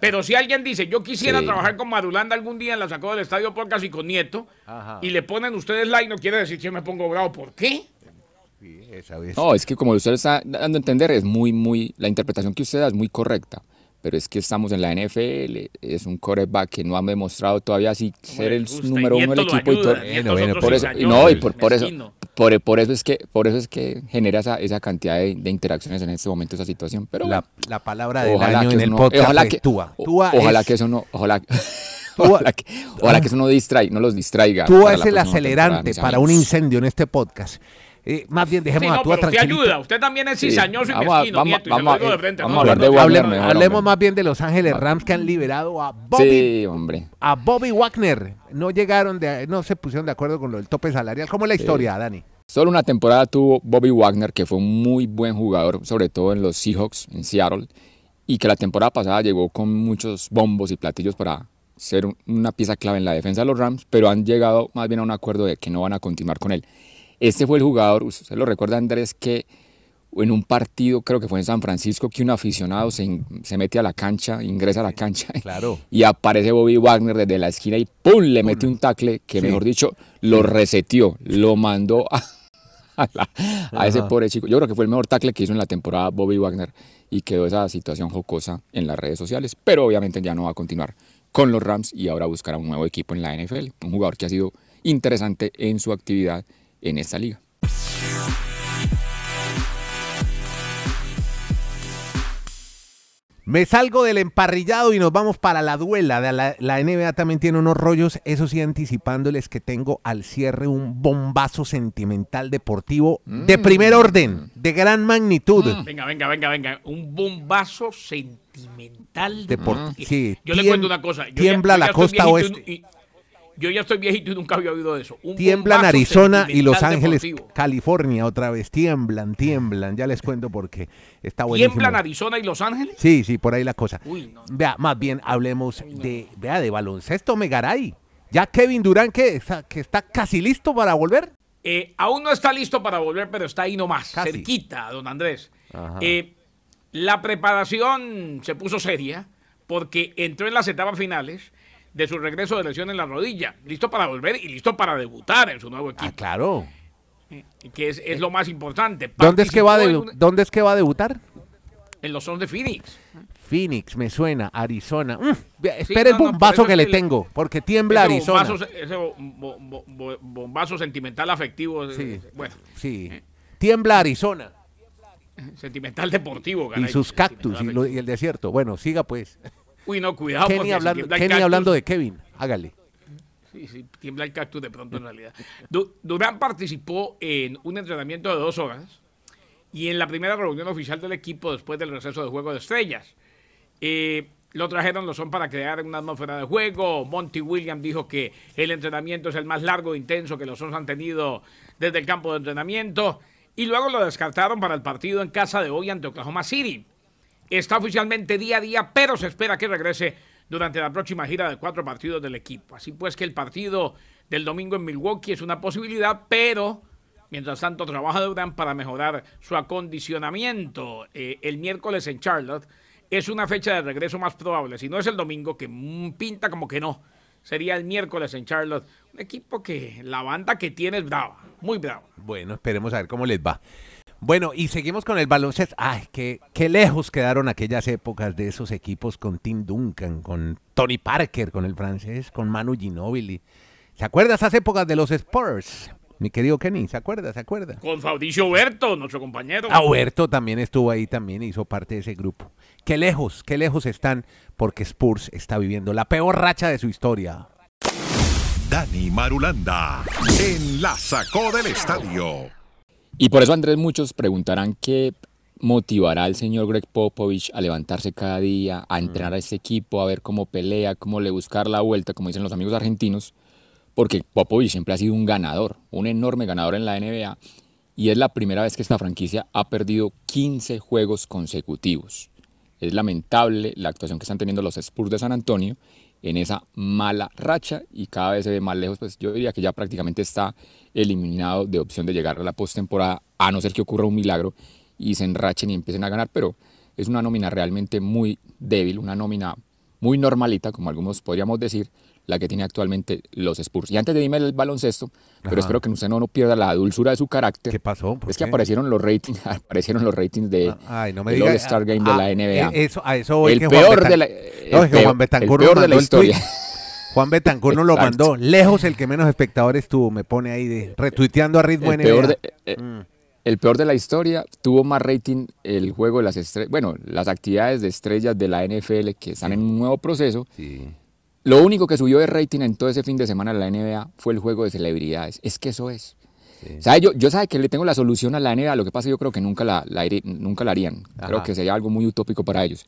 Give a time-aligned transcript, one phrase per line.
[0.00, 1.46] Pero si alguien dice, yo quisiera Sí.
[1.46, 4.98] trabajar con Marulanda algún día en la sacó del estadio podcast y con Nieto, Ajá.
[5.02, 7.32] y le ponen ustedes like, no quiere decir que yo me pongo bravo.
[7.32, 7.82] ¿Por qué?
[8.60, 9.36] Sí, esa vez.
[9.36, 12.62] No, es que como usted está dando a entender, es muy, muy, la interpretación que
[12.62, 13.62] usted da es muy correcta.
[14.00, 17.90] Pero es que estamos en la NFL, es un quarterback que no ha demostrado todavía
[17.90, 19.94] así ser el número uno del equipo y todo.
[20.32, 21.88] Bueno, Por eso, no, y por, por eso,
[22.36, 25.48] por, por eso es que, por eso es que genera esa, esa cantidad de, de
[25.48, 27.06] interacciones en este momento, esa situación.
[27.10, 29.60] Pero la, la palabra del ojalá año que en el no- podcast ojalá es que,
[29.60, 29.94] Tua.
[29.96, 31.40] o- Tua ojalá es, que eso no, ojalá,
[32.22, 32.26] Tua-
[33.00, 34.64] ojalá que, eso no distraiga, no los distraiga.
[34.66, 37.60] Tua para es la el temporada, acelerante para un incendio en este podcast.
[38.06, 39.62] Eh, más bien, Sí, dejemos no, a Tua pero usted tranquilito.
[39.62, 39.78] ayuda.
[39.78, 40.50] Usted también es Sí.
[40.50, 42.42] cizañoso y Vamos a- mezquino, vamos- Nieto, y se vamos lo a- digo de frente.
[42.42, 43.90] vamos a hablar de Wagner Hablemos, mejor, hablemos hombre.
[43.90, 47.08] más bien de Los Ángeles Rams que han liberado a Bobby, Sí, hombre.
[47.18, 48.34] a Bobby Wagner.
[48.52, 51.28] No llegaron, de, no se pusieron de acuerdo con lo del tope salarial.
[51.30, 52.22] ¿Cómo es la historia, Dani?
[52.46, 56.42] Solo una temporada tuvo Bobby Wagner, que fue un muy buen jugador, sobre todo en
[56.42, 57.68] los Seahawks, en Seattle,
[58.26, 62.52] y que la temporada pasada llegó con muchos bombos y platillos para ser un- una
[62.52, 65.10] pieza clave en la defensa de los Rams, pero han llegado más bien a un
[65.10, 66.64] acuerdo de que no van a continuar con él.
[67.20, 69.46] Este fue el jugador, usted lo recuerda Andrés, que
[70.16, 73.80] en un partido, creo que fue en San Francisco, que un aficionado se, se mete
[73.80, 75.78] a la cancha, ingresa a la cancha Claro.
[75.90, 78.22] y aparece Bobby Wagner desde la esquina y ¡pum!
[78.22, 79.46] le mete un tackle que, Sí.
[79.46, 79.90] mejor dicho,
[80.20, 82.22] lo reseteó, lo mandó a,
[82.96, 83.28] a, la-
[83.72, 84.46] a ese pobre chico.
[84.46, 86.72] Yo creo que fue el mejor tackle que hizo en la temporada Bobby Wagner
[87.10, 90.54] y quedó esa situación jocosa en las redes sociales, pero obviamente ya no va a
[90.54, 90.94] continuar
[91.34, 94.26] con los Rams y ahora buscará un nuevo equipo en la NFL, un jugador que
[94.26, 94.52] ha sido
[94.84, 96.44] interesante en su actividad
[96.80, 97.40] en esta liga.
[103.46, 106.20] Me salgo del emparrillado y nos vamos para la duela.
[106.22, 110.66] De La, la NBA también tiene unos rollos, eso sí, anticipándoles que tengo al cierre
[110.66, 115.64] un bombazo sentimental deportivo de primer orden, de gran magnitud.
[115.84, 116.80] Venga, venga, venga, venga.
[116.84, 119.46] Un bombazo sentimental.
[119.46, 121.28] de Depor- por- sí, yo le cuento una cosa.
[121.28, 122.62] yo ya- tiembla ya la costa oeste.
[122.70, 122.82] y-
[123.56, 125.18] yo ya estoy viejito y nunca había oído de eso.
[125.22, 127.52] Un Tiemblan Arizona y Los Ángeles, deportivo.
[127.54, 128.70] California otra vez.
[128.70, 129.96] Tiemblan, tiemblan.
[129.96, 130.88] Ya les cuento porque
[131.22, 131.72] está buenísimo.
[131.74, 132.94] ¿Tiemblan Arizona y Los Ángeles?
[132.98, 134.00] Sí, sí, por ahí la cosa.
[134.04, 134.44] Uy, no.
[134.50, 137.94] Vea, más bien hablemos de, vea, de baloncesto Megaray.
[138.30, 141.32] Ya Kevin Durán que está, que está casi listo para volver.
[141.62, 144.32] Eh, aún no está listo para volver, pero está ahí nomás, Casi.
[144.32, 145.50] cerquita, don Andrés.
[146.00, 146.34] Eh,
[146.92, 149.28] la preparación se puso seria
[149.66, 151.52] porque entró en las etapas finales
[151.94, 155.48] de su regreso de lesión en la rodilla, listo para volver y listo para debutar
[155.50, 156.66] en su nuevo Ah, equipo, claro.
[157.72, 159.12] que es, es lo más importante.
[159.16, 161.18] ¿Dónde es que va un- ¿Dónde es que va a debutar?
[162.02, 162.98] en los Sons de Phoenix.
[163.48, 165.16] Phoenix, me suena, Arizona.
[165.16, 168.42] Mm, vea, espere el no, bombazo que le tengo, porque tiembla Ese Arizona.
[168.44, 171.84] bombazo, ese bo- bo- bo- bo- bombazo sentimental afectivo.
[171.88, 172.20] eh, Sí.
[172.34, 173.10] Bueno, Sí.
[173.58, 174.52] Tiembla Arizona.
[175.56, 178.52] Sentimental deportivo, y sus cactus y, lo- y el desierto.
[178.52, 179.38] Bueno, siga pues.
[179.86, 180.48] Uy, no, cuidado.
[180.48, 182.72] Kenny, hablando, Kenny cactus- hablando de Kevin, hágale.
[183.52, 185.32] Sí, sí, tiembla el cactus de pronto en realidad.
[185.70, 189.00] Du- Durán participó en un entrenamiento de dos horas
[189.72, 193.14] y en la primera reunión oficial del equipo después del receso de Juego de Estrellas.
[193.80, 197.04] Eh, lo trajeron los son para crear una atmósfera de juego.
[197.04, 200.74] Monty Williams dijo que el entrenamiento es el más largo e intenso que los Sons
[200.74, 201.42] han tenido
[201.78, 203.20] desde el campo de entrenamiento.
[203.56, 206.86] Y luego lo descartaron para el partido en casa de hoy ante Oklahoma City.
[207.50, 210.14] Está oficialmente día a día, pero se espera que regrese
[210.48, 212.76] durante la próxima gira de cuatro partidos del equipo.
[212.76, 213.94] Así pues que el partido
[214.28, 216.82] del domingo en Milwaukee es una posibilidad, pero
[217.30, 221.06] mientras tanto trabaja Durán para mejorar su acondicionamiento.
[221.14, 222.66] Eh, el miércoles en Charlotte
[223.10, 224.78] es una fecha de regreso más probable.
[224.78, 227.02] Si no es el domingo, que mm, pinta como que no.
[227.42, 228.86] Sería el miércoles en Charlotte.
[229.12, 232.04] Un equipo que la banda que tiene es brava, muy brava.
[232.16, 233.60] Bueno, esperemos a ver cómo les va.
[234.26, 235.74] Bueno, y seguimos con el baloncesto.
[235.76, 240.96] Ay, qué, qué lejos quedaron aquellas épocas de esos equipos con Tim Duncan, con Tony
[240.96, 243.42] Parker, con el francés, con Manu Ginóbili.
[243.94, 245.90] ¿Se acuerda esas épocas de los Spurs?
[246.20, 247.34] Mi querido Kenny, ¿se acuerda?
[247.34, 247.78] ¿Se acuerda?
[247.80, 249.68] Con Fabricio Berto, nuestro compañero.
[249.70, 252.50] Ah, Huerto también estuvo ahí, también hizo parte de ese grupo.
[252.86, 254.24] Qué lejos, qué lejos están,
[254.56, 257.48] porque Spurs está viviendo la peor racha de su historia.
[258.70, 260.02] Dani Marulanda
[260.40, 262.63] en la sacó del estadio.
[263.16, 265.14] Y por eso, Andrés, muchos preguntarán qué
[265.60, 270.04] motivará al señor Greg Popovich a levantarse cada día, a entrenar a este equipo, a
[270.04, 273.32] ver cómo pelea, cómo le buscar la vuelta, como dicen los amigos argentinos,
[273.94, 277.38] porque Popovich siempre ha sido un ganador, un enorme ganador en la NBA,
[277.94, 282.30] y es la primera vez que esta franquicia ha perdido 15 juegos consecutivos.
[282.80, 285.76] Es lamentable la actuación que están teniendo los Spurs de San Antonio
[286.24, 289.60] en esa mala racha y cada vez se ve más lejos, pues yo diría que
[289.60, 290.54] ya prácticamente está
[290.94, 294.54] eliminado de opción de llegar a la postemporada, a no ser que ocurra un milagro
[294.96, 296.56] y se enrachen y empiecen a ganar, pero
[296.96, 299.54] es una nómina realmente muy débil, una nómina
[300.00, 301.90] muy normalita, como algunos podríamos decir,
[302.26, 303.90] la que tiene actualmente los Spurs.
[303.90, 305.10] Y antes de irme el baloncesto,
[305.42, 307.70] pero espero que usted no, no pierda la dulzura de su carácter.
[307.70, 308.16] ¿Qué pasó?
[308.18, 311.52] ¿Por Es que aparecieron los ratings, aparecieron los ratings de Ay, no me del diga.
[311.52, 312.70] All-Star Game ah, de la NBA.
[312.70, 314.26] eh, Eso, a eso voy el que Juan peor de la,
[314.72, 316.40] No, es que peor- Juan Betancur el peor de la historia.
[317.14, 318.36] Juan Betancur nos lo mandó.
[318.36, 320.10] Lejos el que menos espectadores tuvo.
[320.10, 323.00] Me pone ahí de retuiteando a ritmo el peor, de, eh, Mm.
[323.44, 327.28] el peor de la historia tuvo más rating el juego de las estrellas, bueno, las
[327.28, 330.46] actividades de estrellas de la NFL que están en un nuevo proceso.
[330.56, 330.88] Sí.
[331.44, 334.08] Lo único que subió de rating en todo ese fin de semana de la NBA
[334.16, 335.38] fue el juego de celebridades.
[335.42, 336.16] Es que eso es.
[336.80, 337.00] ¿Sabe?
[337.02, 339.18] Yo, yo sabe que le tengo la solución a la NBA, lo que pasa yo
[339.18, 341.02] creo que nunca la, la nunca la harían.
[341.26, 342.86] Creo que sería algo muy utópico para ellos.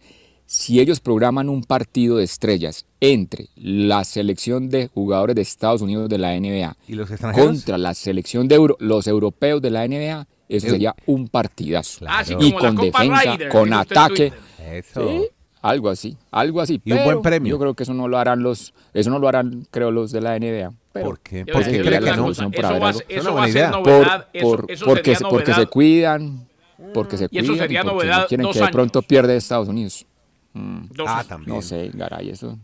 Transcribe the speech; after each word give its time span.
Si 0.49 0.79
ellos 0.79 1.01
programan 1.01 1.49
un 1.49 1.65
partido 1.65 2.19
de 2.19 2.25
estrellas 2.25 2.87
entre 3.01 3.49
la 3.57 4.05
selección 4.05 4.69
de 4.69 4.87
jugadores 4.89 5.35
de 5.35 5.43
Estados 5.43 5.83
Unidos 5.83 6.09
de 6.09 6.19
la 6.19 6.35
NBA 6.39 6.77
¿Y 6.87 6.95
los 6.95 7.11
extranjeros? 7.11 7.49
contra 7.51 7.79
la 7.79 7.95
selección 7.95 8.47
de 8.47 8.55
euro- 8.55 8.77
los 8.79 9.09
europeos 9.09 9.61
de 9.61 9.71
la 9.71 9.85
NBA, 9.89 10.27
eso 10.49 10.69
sería 10.69 10.95
un 11.07 11.27
partidazo. 11.29 11.99
Claro. 11.99 12.19
Así 12.21 12.35
Y 12.39 12.53
con 12.53 12.77
defensa, 12.77 13.37
con 13.51 13.73
ataque. 13.73 14.33
Eso. 14.73 15.09
Sí, 15.09 15.29
algo 15.63 15.89
así, 15.89 16.17
algo 16.31 16.61
así. 16.61 16.81
Y 16.85 16.93
un 16.93 17.03
buen 17.05 17.23
premio. 17.23 17.51
Yo 17.51 17.59
creo 17.59 17.75
que 17.75 17.83
eso 17.83 17.93
no 17.95 18.07
lo 18.07 18.17
harán 18.17 18.45
los, 18.45 18.73
eso 18.95 19.11
no 19.11 19.19
lo 19.19 19.27
harán, 19.29 19.67
creo, 19.73 19.91
los 19.91 20.13
de 20.13 20.21
la 20.21 20.37
NBA. 20.39 20.73
Pero 20.93 21.07
¿Por 21.07 21.21
qué? 21.21 21.45
¿Por 21.45 21.65
qué 21.65 21.81
cree 21.83 21.99
que 22.01 22.13
no? 22.13 22.31
Eso 22.31 22.43
va 22.81 22.91
eso 22.91 23.21
una 23.21 23.31
va 23.31 23.37
a 23.43 23.47
buena 23.47 23.53
ser 23.53 23.71
por, 23.73 23.83
novedad. 23.85 24.27
eso- 24.33 24.47
por- 24.49 24.71
eso 24.71 24.85
porque, 24.87 25.17
se, 25.17 25.25
porque 25.25 25.47
se 25.47 25.51
novedad. 25.53 25.69
cuidan, 25.71 26.49
porque 26.95 27.17
se 27.19 27.25
Y 27.33 27.39
eso 27.39 27.47
cuidan, 27.49 27.59
sería 27.59 27.83
porque 27.83 27.95
novedad 27.97 28.21
no 28.23 28.27
quieren 28.29 28.45
dos 28.45 28.57
que 28.57 28.63
de 28.65 28.69
pronto 28.71 29.03
pierde 29.03 29.37
Estados 29.37 29.67
Unidos. 29.69 30.07
Dos 30.91 31.07
Ah, 31.09 31.25
también. 31.27 31.55
No 31.57 31.63
sé, 31.63 31.91
garay, 31.95 32.31
eso. 32.31 32.59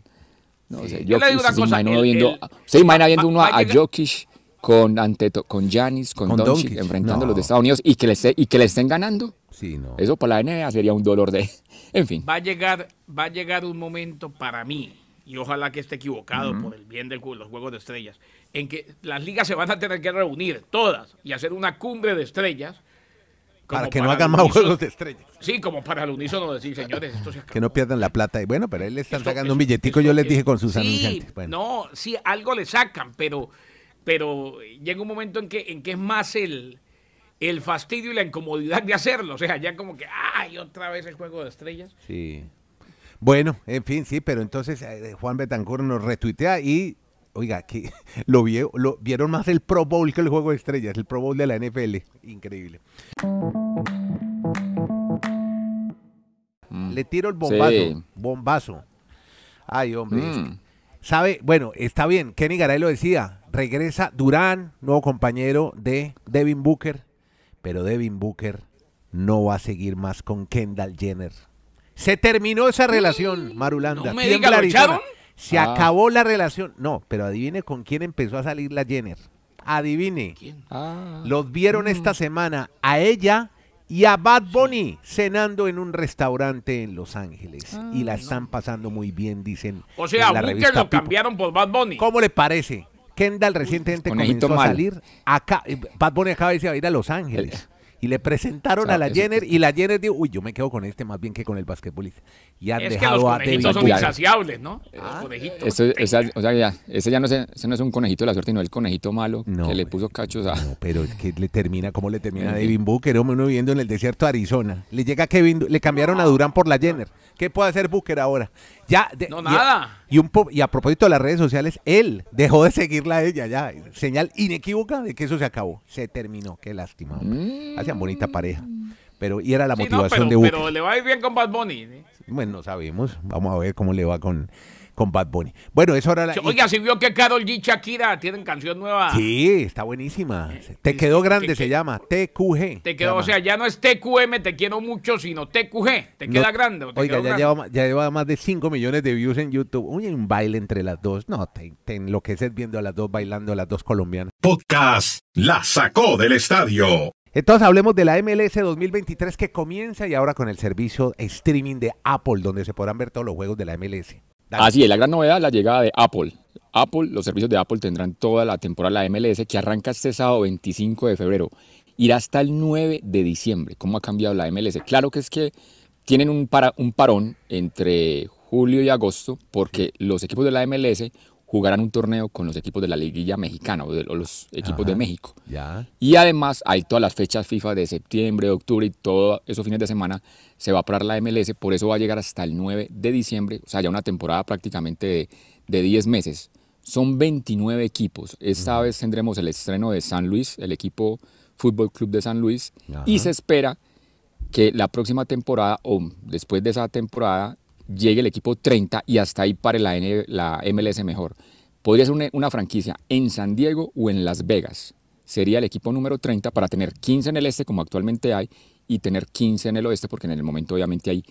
No 0.69 0.81
Sí. 0.83 0.89
sé. 0.89 0.99
Yo 1.05 1.17
Yo, 1.17 1.17
le 1.19 1.27
digo 1.29 1.39
una 1.41 1.49
se 1.53 1.55
cosa, 1.61 1.67
imagina 1.81 1.95
el- 1.97 2.03
viendo, 2.03 2.29
el- 2.31 2.39
se 2.65 2.79
imagina 2.79 3.07
viendo 3.07 3.23
va- 3.25 3.29
uno 3.29 3.39
va 3.39 3.47
a, 3.47 3.59
a 3.59 3.65
Jokic 3.73 4.27
con 4.61 4.97
Anteto, 4.97 5.43
con 5.43 5.69
Giannis, 5.69 6.13
con, 6.13 6.29
Con 6.29 6.37
Doncic, 6.37 6.69
Doncic. 6.69 6.79
enfrentando 6.79 7.25
a 7.25 7.27
los 7.27 7.35
de 7.35 7.41
Estados 7.41 7.59
Unidos 7.59 7.81
y 7.83 7.95
que, 7.95 8.07
le 8.07 8.13
esté- 8.13 8.33
y 8.35 8.45
que 8.45 8.57
le 8.57 8.65
estén 8.65 8.87
ganando. 8.87 9.33
Sí, 9.51 9.77
no. 9.77 9.95
Eso 9.97 10.15
para 10.17 10.35
la 10.35 10.39
NBA 10.43 10.71
sería 10.71 10.93
un 10.93 11.03
dolor 11.03 11.31
de... 11.31 11.49
En 11.93 12.07
fin. 12.07 12.25
Va 12.27 12.35
a 12.35 12.39
llegar, 12.39 12.87
va 13.07 13.25
a 13.25 13.27
llegar 13.27 13.65
un 13.65 13.77
momento 13.77 14.29
para 14.31 14.63
mí, 14.65 14.93
y 15.27 15.37
ojalá 15.37 15.71
que 15.71 15.79
esté 15.79 15.95
equivocado 15.95 16.59
por 16.59 16.73
el 16.73 16.85
bien 16.85 17.07
de 17.07 17.17
los 17.17 17.47
Juegos 17.49 17.71
de 17.71 17.77
Estrellas, 17.77 18.19
en 18.51 18.67
que 18.67 18.95
las 19.03 19.23
ligas 19.23 19.47
se 19.47 19.53
van 19.53 19.69
a 19.69 19.77
tener 19.77 20.01
que 20.01 20.11
reunir 20.11 20.63
todas 20.71 21.15
y 21.23 21.33
hacer 21.33 21.53
una 21.53 21.77
cumbre 21.77 22.15
de 22.15 22.23
estrellas. 22.23 22.77
Para 23.73 23.89
que 23.89 24.01
no 24.01 24.11
hagan 24.11 24.31
más 24.31 24.41
juegos 24.51 24.79
de 24.79 24.87
estrellas. 24.87 25.23
Sí, 25.39 25.59
como 25.59 25.83
para 25.83 26.03
el 26.03 26.09
unísono 26.11 26.53
decir, 26.53 26.75
señores, 26.75 27.13
esto 27.15 27.31
se 27.31 27.39
acabó. 27.39 27.53
Que 27.53 27.61
no 27.61 27.71
pierdan 27.73 27.99
la 27.99 28.09
plata. 28.09 28.41
Y 28.41 28.45
bueno, 28.45 28.67
pero 28.69 28.83
ahí 28.85 28.89
le 28.91 29.01
están 29.01 29.19
Esto- 29.21 29.29
sacando 29.31 29.47
esto- 29.47 29.53
un 29.53 29.57
billetico, 29.59 29.99
esto- 29.99 30.07
yo 30.07 30.13
les 30.13 30.27
dije 30.27 30.43
con 30.43 30.57
sus 30.59 30.73
sí, 30.73 30.79
anunciantes. 30.79 31.33
Bueno, 31.33 31.57
No, 31.57 31.89
sí, 31.95 32.15
algo 32.23 32.55
le 32.55 32.65
sacan, 32.65 33.11
pero, 33.15 33.49
pero 34.03 34.61
llega 34.61 35.01
un 35.01 35.07
momento 35.07 35.39
en 35.39 35.49
que, 35.49 35.65
en 35.69 35.81
que 35.83 35.91
es 35.91 35.97
más 35.97 36.35
el, 36.35 36.79
el 37.39 37.61
fastidio 37.61 38.11
y 38.11 38.15
la 38.15 38.21
incomodidad 38.23 38.83
de 38.83 38.93
hacerlo. 38.93 39.35
O 39.35 39.37
sea, 39.37 39.57
ya 39.57 39.75
como 39.75 39.97
que, 39.97 40.05
ay, 40.35 40.57
otra 40.57 40.89
vez 40.89 41.05
el 41.05 41.15
juego 41.15 41.43
de 41.43 41.49
estrellas. 41.49 41.95
sí. 42.07 42.43
Bueno, 43.19 43.55
en 43.67 43.85
fin, 43.85 44.05
sí, 44.05 44.19
pero 44.19 44.41
entonces 44.41 44.81
eh, 44.81 45.13
Juan 45.17 45.37
Betancur 45.37 45.81
nos 45.81 46.03
retuitea 46.03 46.59
y, 46.59 46.97
oiga, 47.33 47.61
que 47.63 47.91
lo, 48.25 48.43
vio, 48.43 48.71
lo 48.73 48.97
vieron 49.01 49.31
más 49.31 49.47
el 49.47 49.59
Pro 49.59 49.85
Bowl 49.85 50.13
que 50.13 50.21
el 50.21 50.29
juego 50.29 50.51
de 50.51 50.55
estrellas, 50.57 50.95
el 50.97 51.05
Pro 51.05 51.21
Bowl 51.21 51.37
de 51.37 51.47
la 51.47 51.57
NFL. 51.57 51.97
Increíble. 52.23 52.79
Le 56.69 57.03
tiro 57.03 57.29
el 57.29 57.35
bombazo. 57.35 57.71
Sí. 57.71 58.03
Bombazo. 58.15 58.83
Ay, 59.67 59.95
hombre. 59.95 60.19
es 60.19 60.37
que- 60.37 60.41
Mm. 60.43 60.59
Sabe, 61.01 61.39
bueno, 61.43 61.71
está 61.75 62.07
bien. 62.07 62.31
Kenny 62.33 62.57
Garay 62.57 62.79
lo 62.79 62.87
decía. 62.87 63.41
Regresa 63.51 64.09
Durán, 64.15 64.71
nuevo 64.79 65.01
compañero 65.01 65.73
de 65.75 66.15
Devin 66.25 66.63
Booker. 66.63 67.03
Pero 67.61 67.83
Devin 67.83 68.19
Booker 68.19 68.61
no 69.11 69.43
va 69.43 69.55
a 69.55 69.59
seguir 69.59 69.95
más 69.97 70.23
con 70.23 70.47
Kendall 70.47 70.95
Jenner. 70.97 71.33
Se 71.95 72.15
terminó 72.17 72.69
esa 72.69 72.87
relación, 72.87 73.55
Marulanda. 73.55 74.01
no 74.05 74.13
me 74.13 74.27
diga, 74.27 74.49
¿lo 74.49 74.59
echaron? 74.61 74.99
Se 75.35 75.57
Ah. 75.57 75.73
acabó 75.73 76.09
la 76.09 76.23
relación. 76.23 76.73
No, 76.77 77.03
pero 77.07 77.25
adivine 77.25 77.63
con 77.63 77.83
quién 77.83 78.01
empezó 78.03 78.37
a 78.37 78.43
salir 78.43 78.71
la 78.71 78.85
Jenner. 78.85 79.17
Adivine. 79.65 80.35
Ah. 80.69 81.21
Los 81.25 81.51
vieron 81.51 81.85
Mm. 81.85 81.89
esta 81.89 82.13
semana 82.13 82.69
a 82.81 82.99
ella 82.99 83.49
y 83.87 84.05
a 84.05 84.17
Bad 84.17 84.43
Bunny 84.51 84.97
cenando 85.03 85.67
en 85.67 85.79
un 85.79 85.93
restaurante 85.93 86.83
en 86.83 86.95
Los 86.95 87.15
Ángeles. 87.15 87.77
y 87.93 88.03
la 88.03 88.15
están 88.15 88.47
pasando 88.47 88.89
muy 88.89 89.11
bien, 89.11 89.43
dicen. 89.43 89.83
O 89.97 90.07
sea, 90.07 90.31
la 90.31 90.41
Booker 90.41 90.45
revista 90.55 90.71
lo 90.83 90.89
cambiaron 90.89 91.37
por 91.37 91.51
Bad 91.53 91.69
Bunny. 91.69 91.97
¿Cómo 91.97 92.19
le 92.21 92.29
parece? 92.29 92.87
Kendall 93.15 93.53
recientemente 93.53 94.09
Conejito 94.09 94.47
comenzó 94.47 94.63
a 94.63 94.67
salir. 94.67 95.01
Acá, 95.23 95.61
eh, 95.65 95.77
Bad 95.99 96.13
Bunny 96.13 96.31
acaba 96.31 96.49
de 96.49 96.55
irse 96.55 96.67
a 96.69 96.75
ir 96.75 96.85
a 96.85 96.89
Los 96.89 97.09
Ángeles. 97.11 97.69
Y 98.03 98.07
le 98.07 98.19
presentaron 98.19 98.83
O 98.83 98.87
sea, 98.87 98.95
a 98.95 98.97
la 98.97 99.09
Jenner 99.09 99.45
y 99.45 99.59
la 99.59 99.71
Jenner 99.71 99.97
dijo, 99.97 100.13
uy, 100.17 100.27
yo 100.29 100.41
me 100.41 100.51
quedo 100.51 100.69
con 100.69 100.83
este 100.83 101.05
más 101.05 101.21
bien 101.21 101.33
que 101.33 101.45
con 101.45 101.57
el 101.57 101.63
basquetbolista. 101.63 102.21
Y 102.59 102.71
han 102.71 102.81
Es 102.81 102.89
que 102.89 102.93
los 102.95 103.01
dejado 103.01 103.29
a 103.29 103.37
David 103.37 103.45
conejitos 103.45 103.73
son 103.75 103.87
insaciables, 103.89 104.59
¿no? 104.59 104.81
Los 104.91 105.01
Ah, 105.05 105.19
conejitos. 105.21 105.79
O, 105.79 106.05
sea, 106.07 106.21
o 106.35 106.41
sea, 106.41 106.53
ya, 106.53 106.73
ese 106.89 107.09
ya 107.11 107.21
no, 107.21 107.29
se- 107.29 107.47
ese 107.55 107.67
no 107.69 107.75
es 107.75 107.79
un 107.79 107.91
conejito 107.91 108.23
de 108.23 108.27
la 108.27 108.33
suerte, 108.33 108.51
sino 108.51 108.59
el 108.59 108.69
conejito 108.69 109.13
malo 109.13 109.43
No, 109.45 109.69
que 109.69 109.73
le 109.73 109.85
puso 109.85 110.09
cachos 110.09 110.45
a... 110.47 110.55
No, 110.55 110.75
pero 110.81 111.05
es 111.05 111.13
que 111.15 111.31
le 111.37 111.47
termina, 111.47 111.93
¿cómo 111.93 112.09
le 112.09 112.19
termina 112.19 112.49
a. 112.51 112.55
Devin 112.55 112.83
Booker? 112.83 113.17
Hombre, 113.17 113.35
uno 113.35 113.45
viviendo 113.45 113.71
en 113.71 113.79
el 113.79 113.87
desierto 113.87 114.25
de 114.25 114.29
Arizona. 114.31 114.83
Le 114.91 115.05
llega 115.05 115.25
Kevin, 115.27 115.65
le 115.69 115.79
cambiaron 115.79 116.19
a 116.19 116.25
Durán 116.25 116.51
por 116.51 116.67
la 116.67 116.77
Jenner. 116.77 117.07
¿Qué 117.37 117.49
puede 117.49 117.69
hacer 117.69 117.87
Booker 117.87 118.19
ahora? 118.19 118.51
Ya, 118.89 119.09
de- 119.17 119.29
No, 119.29 119.41
nada. 119.41 120.02
Y, 120.13 120.19
un 120.19 120.29
po- 120.29 120.47
y 120.51 120.61
a 120.61 120.67
propósito 120.67 121.07
de 121.07 121.09
las 121.09 121.21
redes 121.21 121.39
sociales, 121.39 121.79
él 121.85 122.23
dejó 122.31 122.63
de 122.63 122.69
seguirla 122.71 123.17
a 123.17 123.23
ella 123.23 123.47
ya. 123.47 123.73
Señal 123.93 124.31
inequívoca 124.35 125.01
de 125.01 125.15
que 125.15 125.23
eso 125.23 125.39
se 125.39 125.45
acabó. 125.45 125.81
Se 125.87 126.07
terminó. 126.07 126.57
Qué 126.61 126.73
lástima. 126.75 127.17
hombre. 127.17 127.75
Hacían 127.79 127.97
bonita 127.97 128.27
pareja. 128.27 128.63
Pero, 129.17 129.41
y 129.41 129.53
era 129.55 129.65
la 129.67 129.75
Sí, 129.75 129.83
no, 129.83 129.89
motivación 129.97 130.29
pero, 130.29 130.41
de 130.41 130.49
pero 130.51 130.69
le 130.69 130.81
va 130.81 130.91
a 130.91 130.97
ir 130.99 131.03
bien 131.03 131.19
con 131.19 131.33
Bad 131.33 131.49
Bunny. 131.49 131.87
¿sí? 131.87 132.03
Bueno, 132.27 132.51
no 132.51 132.61
sabemos. 132.63 133.17
Vamos 133.23 133.55
a 133.55 133.57
ver 133.57 133.73
cómo 133.73 133.91
le 133.93 134.05
va 134.05 134.19
con, 134.19 134.51
con 134.95 135.11
Bad 135.11 135.27
Bunny. 135.27 135.53
Bueno, 135.73 135.95
eso 135.95 136.09
ahora... 136.09 136.25
la- 136.27 136.35
Oiga, 136.43 136.67
si 136.67 136.79
vio 136.79 136.99
que 136.99 137.13
Carol 137.13 137.43
G 137.45 137.57
y 137.57 137.59
Shakira 137.61 138.19
tienen 138.19 138.43
canción 138.43 138.79
nueva. 138.79 139.13
Sí, 139.15 139.63
está 139.63 139.83
buenísima. 139.83 140.49
Te 140.81 140.91
sí, 140.91 140.97
quedó 140.97 141.19
sí, 141.21 141.25
grande, 141.25 141.47
que- 141.47 141.55
se 141.55 141.63
que- 141.63 141.69
llama 141.69 141.99
TQG. 141.99 142.81
Te 142.83 142.91
se 142.91 142.95
quedó, 142.95 143.15
o 143.17 143.23
sea, 143.23 143.39
ya 143.39 143.57
no 143.57 143.65
es 143.65 143.79
TQM, 143.79 144.41
te 144.41 144.55
quiero 144.55 144.81
mucho, 144.81 145.17
sino 145.17 145.47
TQG. 145.47 146.17
Te 146.17 146.27
No- 146.27 146.33
queda 146.33 146.51
grande. 146.51 146.85
o 146.85 146.93
te 146.93 147.01
Oiga, 147.01 147.17
ya 147.17 147.21
grande. 147.35 147.37
lleva, 147.43 147.67
ya 147.67 147.85
lleva 147.87 148.11
más 148.11 148.27
de 148.27 148.37
5 148.37 148.69
millones 148.69 149.03
de 149.03 149.13
views 149.13 149.37
en 149.37 149.51
YouTube. 149.51 149.85
Uy, 149.87 150.07
un 150.07 150.27
baile 150.27 150.57
entre 150.57 150.83
las 150.83 151.01
dos. 151.01 151.27
No, 151.29 151.45
te, 151.47 151.73
te 151.85 151.95
enloqueces 151.95 152.53
viendo 152.53 152.77
a 152.79 152.81
las 152.81 152.95
dos 152.95 153.09
bailando, 153.11 153.51
a 153.51 153.55
las 153.55 153.67
dos 153.67 153.83
colombianas. 153.83 154.31
Podcast 154.41 155.19
La 155.33 155.63
sacó 155.63 156.17
del 156.17 156.33
estadio. 156.33 157.11
Entonces 157.35 157.65
hablemos 157.65 157.95
de 157.95 158.05
la 158.05 158.21
MLS 158.21 158.53
2023 158.61 159.37
que 159.37 159.51
comienza 159.51 160.07
y 160.07 160.13
ahora 160.13 160.35
con 160.35 160.49
el 160.49 160.57
servicio 160.59 161.13
streaming 161.17 161.77
de 161.79 161.91
Apple, 162.03 162.41
donde 162.43 162.63
se 162.63 162.75
podrán 162.75 162.99
ver 162.99 163.09
todos 163.09 163.25
los 163.25 163.33
juegos 163.35 163.57
de 163.57 163.65
la 163.65 163.73
MLS. 163.75 164.17
Así 164.53 164.83
es, 164.83 164.89
la 164.89 164.97
gran 164.97 165.11
novedad 165.11 165.41
la 165.41 165.49
llegada 165.49 165.81
de 165.81 165.91
Apple. 165.95 166.33
Apple, 166.71 167.09
los 167.11 167.25
servicios 167.25 167.49
de 167.49 167.57
Apple 167.57 167.79
tendrán 167.79 168.15
toda 168.15 168.45
la 168.45 168.57
temporada 168.57 169.01
de 169.01 169.09
la 169.09 169.19
MLS 169.19 169.43
que 169.47 169.57
arranca 169.57 169.91
este 169.91 170.13
sábado 170.13 170.41
25 170.41 171.07
de 171.07 171.17
febrero. 171.17 171.49
Irá 171.97 172.15
hasta 172.15 172.41
el 172.41 172.59
9 172.59 173.01
de 173.03 173.23
diciembre. 173.23 173.75
¿Cómo 173.77 173.97
ha 173.97 174.01
cambiado 174.01 174.33
la 174.33 174.49
MLS? 174.51 174.79
Claro 174.85 175.11
que 175.11 175.19
es 175.19 175.29
que 175.29 175.53
tienen 176.05 176.29
un 176.29 176.47
parón 176.47 177.37
entre 177.49 178.27
julio 178.49 178.81
y 178.81 178.89
agosto 178.89 179.39
porque 179.51 179.93
los 179.97 180.23
equipos 180.23 180.45
de 180.45 180.51
la 180.51 180.65
MLS 180.67 181.11
jugarán 181.53 181.81
un 181.81 181.91
torneo 181.91 182.29
con 182.29 182.47
los 182.47 182.55
equipos 182.55 182.81
de 182.81 182.87
la 182.87 182.95
liguilla 182.95 183.37
mexicana 183.37 183.85
o, 183.85 183.93
de, 183.93 184.03
o 184.09 184.15
los 184.15 184.47
equipos 184.53 184.87
de. 184.87 184.95
México. 184.95 185.35
Ya. 185.47 185.87
Y 185.99 186.15
además 186.15 186.63
hay 186.65 186.81
todas 186.81 186.99
las 186.99 187.13
fechas 187.13 187.45
FIFA 187.45 187.75
de 187.75 187.85
septiembre, 187.85 188.47
de 188.47 188.53
octubre 188.53 188.87
y 188.87 188.89
todos 188.89 189.39
esos 189.45 189.63
fines 189.63 189.79
de 189.79 189.85
semana 189.85 190.23
se 190.57 190.71
va 190.71 190.79
a 190.79 190.83
parar 190.83 191.05
la 191.05 191.21
MLS, 191.21 191.53
por 191.59 191.75
eso 191.75 191.89
va 191.89 191.95
a 191.95 191.97
llegar 191.99 192.17
hasta 192.17 192.43
el 192.43 192.57
9 192.57 192.87
de 192.89 193.11
diciembre, 193.11 193.61
o 193.63 193.69
sea, 193.69 193.81
ya 193.81 193.89
una 193.89 194.01
temporada 194.01 194.43
prácticamente 194.43 195.05
de, 195.05 195.29
de 195.67 195.81
10 195.83 196.07
meses. 196.07 196.49
Son 196.81 197.19
29 197.19 197.85
equipos. 197.85 198.35
Esta 198.39 198.81
vez 198.81 198.97
tendremos 198.97 199.37
el 199.37 199.47
estreno 199.47 199.91
de 199.91 200.01
San 200.01 200.25
Luis, 200.25 200.57
el 200.57 200.71
equipo 200.71 201.19
Fútbol 201.55 201.91
Club 201.91 202.09
de 202.09 202.23
San 202.23 202.39
Luis, 202.39 202.73
y 203.05 203.19
se 203.19 203.29
espera 203.29 203.77
que 204.51 204.71
la 204.71 204.87
próxima 204.87 205.25
temporada 205.25 205.79
o 205.83 205.99
después 206.23 206.63
de 206.63 206.71
esa 206.71 206.87
temporada 206.87 207.59
llegue 207.87 208.21
el 208.21 208.27
equipo 208.27 208.55
30 208.55 209.03
y 209.05 209.17
hasta 209.17 209.43
ahí 209.43 209.53
pare 209.53 209.79
la, 209.79 209.95
N- 209.97 210.25
la 210.27 210.61
MLS 210.73 211.03
mejor. 211.03 211.35
Podría 211.81 212.05
ser 212.05 212.13
una, 212.13 212.29
una 212.33 212.49
franquicia 212.51 212.95
en 213.09 213.29
San 213.29 213.55
Diego 213.55 213.91
o 213.95 214.09
en 214.09 214.23
Las 214.25 214.45
Vegas. 214.45 214.93
Sería 215.25 215.57
el 215.57 215.63
equipo 215.63 215.91
número 215.91 216.17
30 216.17 216.51
para 216.51 216.67
tener 216.67 216.93
15 216.93 217.29
en 217.29 217.37
el 217.37 217.45
este 217.45 217.65
como 217.65 217.81
actualmente 217.81 218.33
hay 218.33 218.49
y 218.87 218.99
tener 218.99 219.25
15 219.27 219.69
en 219.69 219.77
el 219.77 219.85
oeste 219.85 220.07
porque 220.07 220.27
en 220.27 220.31
el 220.33 220.43
momento 220.43 220.75
obviamente 220.75 221.09
hay 221.09 221.23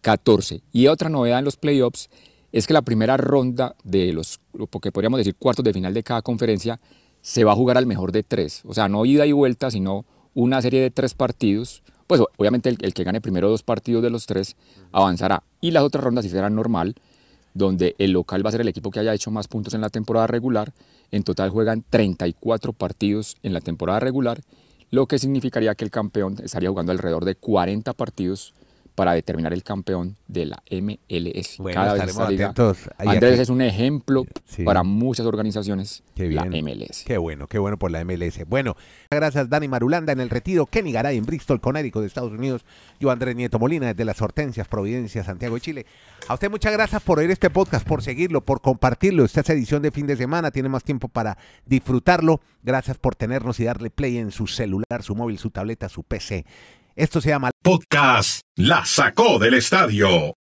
14. 0.00 0.62
Y 0.72 0.86
otra 0.86 1.08
novedad 1.08 1.40
en 1.40 1.44
los 1.44 1.56
playoffs 1.56 2.08
es 2.52 2.66
que 2.66 2.72
la 2.72 2.82
primera 2.82 3.16
ronda 3.16 3.76
de 3.84 4.12
los, 4.12 4.40
porque 4.70 4.90
podríamos 4.92 5.18
decir 5.18 5.34
cuartos 5.36 5.64
de 5.64 5.72
final 5.72 5.94
de 5.94 6.02
cada 6.02 6.22
conferencia, 6.22 6.80
se 7.20 7.44
va 7.44 7.52
a 7.52 7.56
jugar 7.56 7.76
al 7.76 7.86
mejor 7.86 8.12
de 8.12 8.22
tres. 8.22 8.62
O 8.64 8.74
sea, 8.74 8.88
no 8.88 9.04
ida 9.04 9.26
y 9.26 9.32
vuelta, 9.32 9.70
sino 9.70 10.04
una 10.34 10.62
serie 10.62 10.80
de 10.80 10.90
tres 10.90 11.14
partidos. 11.14 11.82
Pues 12.10 12.20
obviamente 12.38 12.68
el, 12.68 12.92
que 12.92 13.04
gane 13.04 13.20
primero 13.20 13.48
dos 13.48 13.62
partidos 13.62 14.02
de 14.02 14.10
los 14.10 14.26
tres 14.26 14.56
avanzará. 14.90 15.44
Y 15.60 15.70
las 15.70 15.84
otras 15.84 16.02
rondas 16.02 16.24
sí 16.24 16.28
serán 16.28 16.56
normal, 16.56 16.96
donde 17.54 17.94
el 17.98 18.10
local 18.10 18.44
va 18.44 18.48
a 18.48 18.50
ser 18.50 18.62
el 18.62 18.66
equipo 18.66 18.90
que 18.90 18.98
haya 18.98 19.14
hecho 19.14 19.30
más 19.30 19.46
puntos 19.46 19.74
en 19.74 19.80
la 19.80 19.90
temporada 19.90 20.26
regular. 20.26 20.72
En 21.12 21.22
total 21.22 21.50
juegan 21.50 21.84
34 21.88 22.72
partidos 22.72 23.36
en 23.44 23.52
la 23.52 23.60
temporada 23.60 24.00
regular, 24.00 24.40
lo 24.90 25.06
que 25.06 25.20
significaría 25.20 25.76
que 25.76 25.84
el 25.84 25.92
campeón 25.92 26.34
estaría 26.42 26.68
jugando 26.68 26.90
alrededor 26.90 27.24
de 27.24 27.36
40 27.36 27.92
partidos 27.92 28.54
para 29.00 29.14
determinar 29.14 29.54
el 29.54 29.62
campeón 29.62 30.18
de 30.28 30.44
la 30.44 30.62
MLS. 30.70 31.56
Bueno, 31.56 31.74
Cada 31.80 31.94
vez 31.94 32.02
estaremos 32.02 32.20
esta 32.20 32.30
liga- 32.30 32.44
atentos. 32.48 32.78
Ahí 32.98 33.08
Andrés 33.08 33.32
aquí. 33.32 33.40
es 33.40 33.48
un 33.48 33.62
ejemplo 33.62 34.26
Sí. 34.44 34.62
para 34.62 34.82
muchas 34.82 35.24
organizaciones, 35.24 36.02
Qué 36.14 36.28
la. 36.30 36.44
MLS. 36.44 37.04
Qué 37.06 37.16
bueno, 37.16 37.46
qué 37.46 37.58
bueno 37.58 37.78
por 37.78 37.90
la 37.90 38.00
MLS. 38.04 38.44
Bueno, 38.44 38.76
gracias 39.10 39.48
Dani 39.48 39.68
Marulanda 39.68 40.12
en 40.12 40.20
el 40.20 40.28
retiro, 40.28 40.66
Kenny 40.66 40.92
Garay 40.92 41.16
en 41.16 41.24
Bristol, 41.24 41.62
Connecticut 41.62 42.02
de 42.02 42.08
Estados 42.08 42.30
Unidos, 42.30 42.66
yo 43.00 43.10
Andrés 43.10 43.34
Nieto 43.36 43.58
Molina 43.58 43.86
desde 43.86 44.04
las 44.04 44.20
Hortensias, 44.20 44.68
Providencia, 44.68 45.24
Santiago 45.24 45.54
de 45.54 45.62
Chile. 45.62 45.86
A 46.28 46.34
usted 46.34 46.50
muchas 46.50 46.74
gracias 46.74 47.00
por 47.02 47.20
oír 47.20 47.30
este 47.30 47.48
podcast, 47.48 47.86
por 47.88 48.02
seguirlo, 48.02 48.42
por 48.44 48.60
compartirlo. 48.60 49.24
Esta 49.24 49.40
es 49.40 49.48
edición 49.48 49.80
de 49.80 49.92
fin 49.92 50.06
de 50.06 50.16
semana, 50.18 50.50
tiene 50.50 50.68
más 50.68 50.84
tiempo 50.84 51.08
para 51.08 51.38
disfrutarlo. 51.64 52.42
Gracias 52.62 52.98
por 52.98 53.14
tenernos 53.16 53.58
y 53.60 53.64
darle 53.64 53.88
play 53.88 54.18
en 54.18 54.30
su 54.30 54.46
celular, 54.46 55.02
su 55.02 55.14
móvil, 55.14 55.38
su 55.38 55.48
tableta, 55.48 55.88
su 55.88 56.02
PC. 56.02 56.44
Esto 57.00 57.22
se 57.22 57.30
llama 57.30 57.50
Podcast 57.62 58.42
La 58.56 58.84
sacó 58.84 59.38
del 59.38 59.54
estadio. 59.54 60.34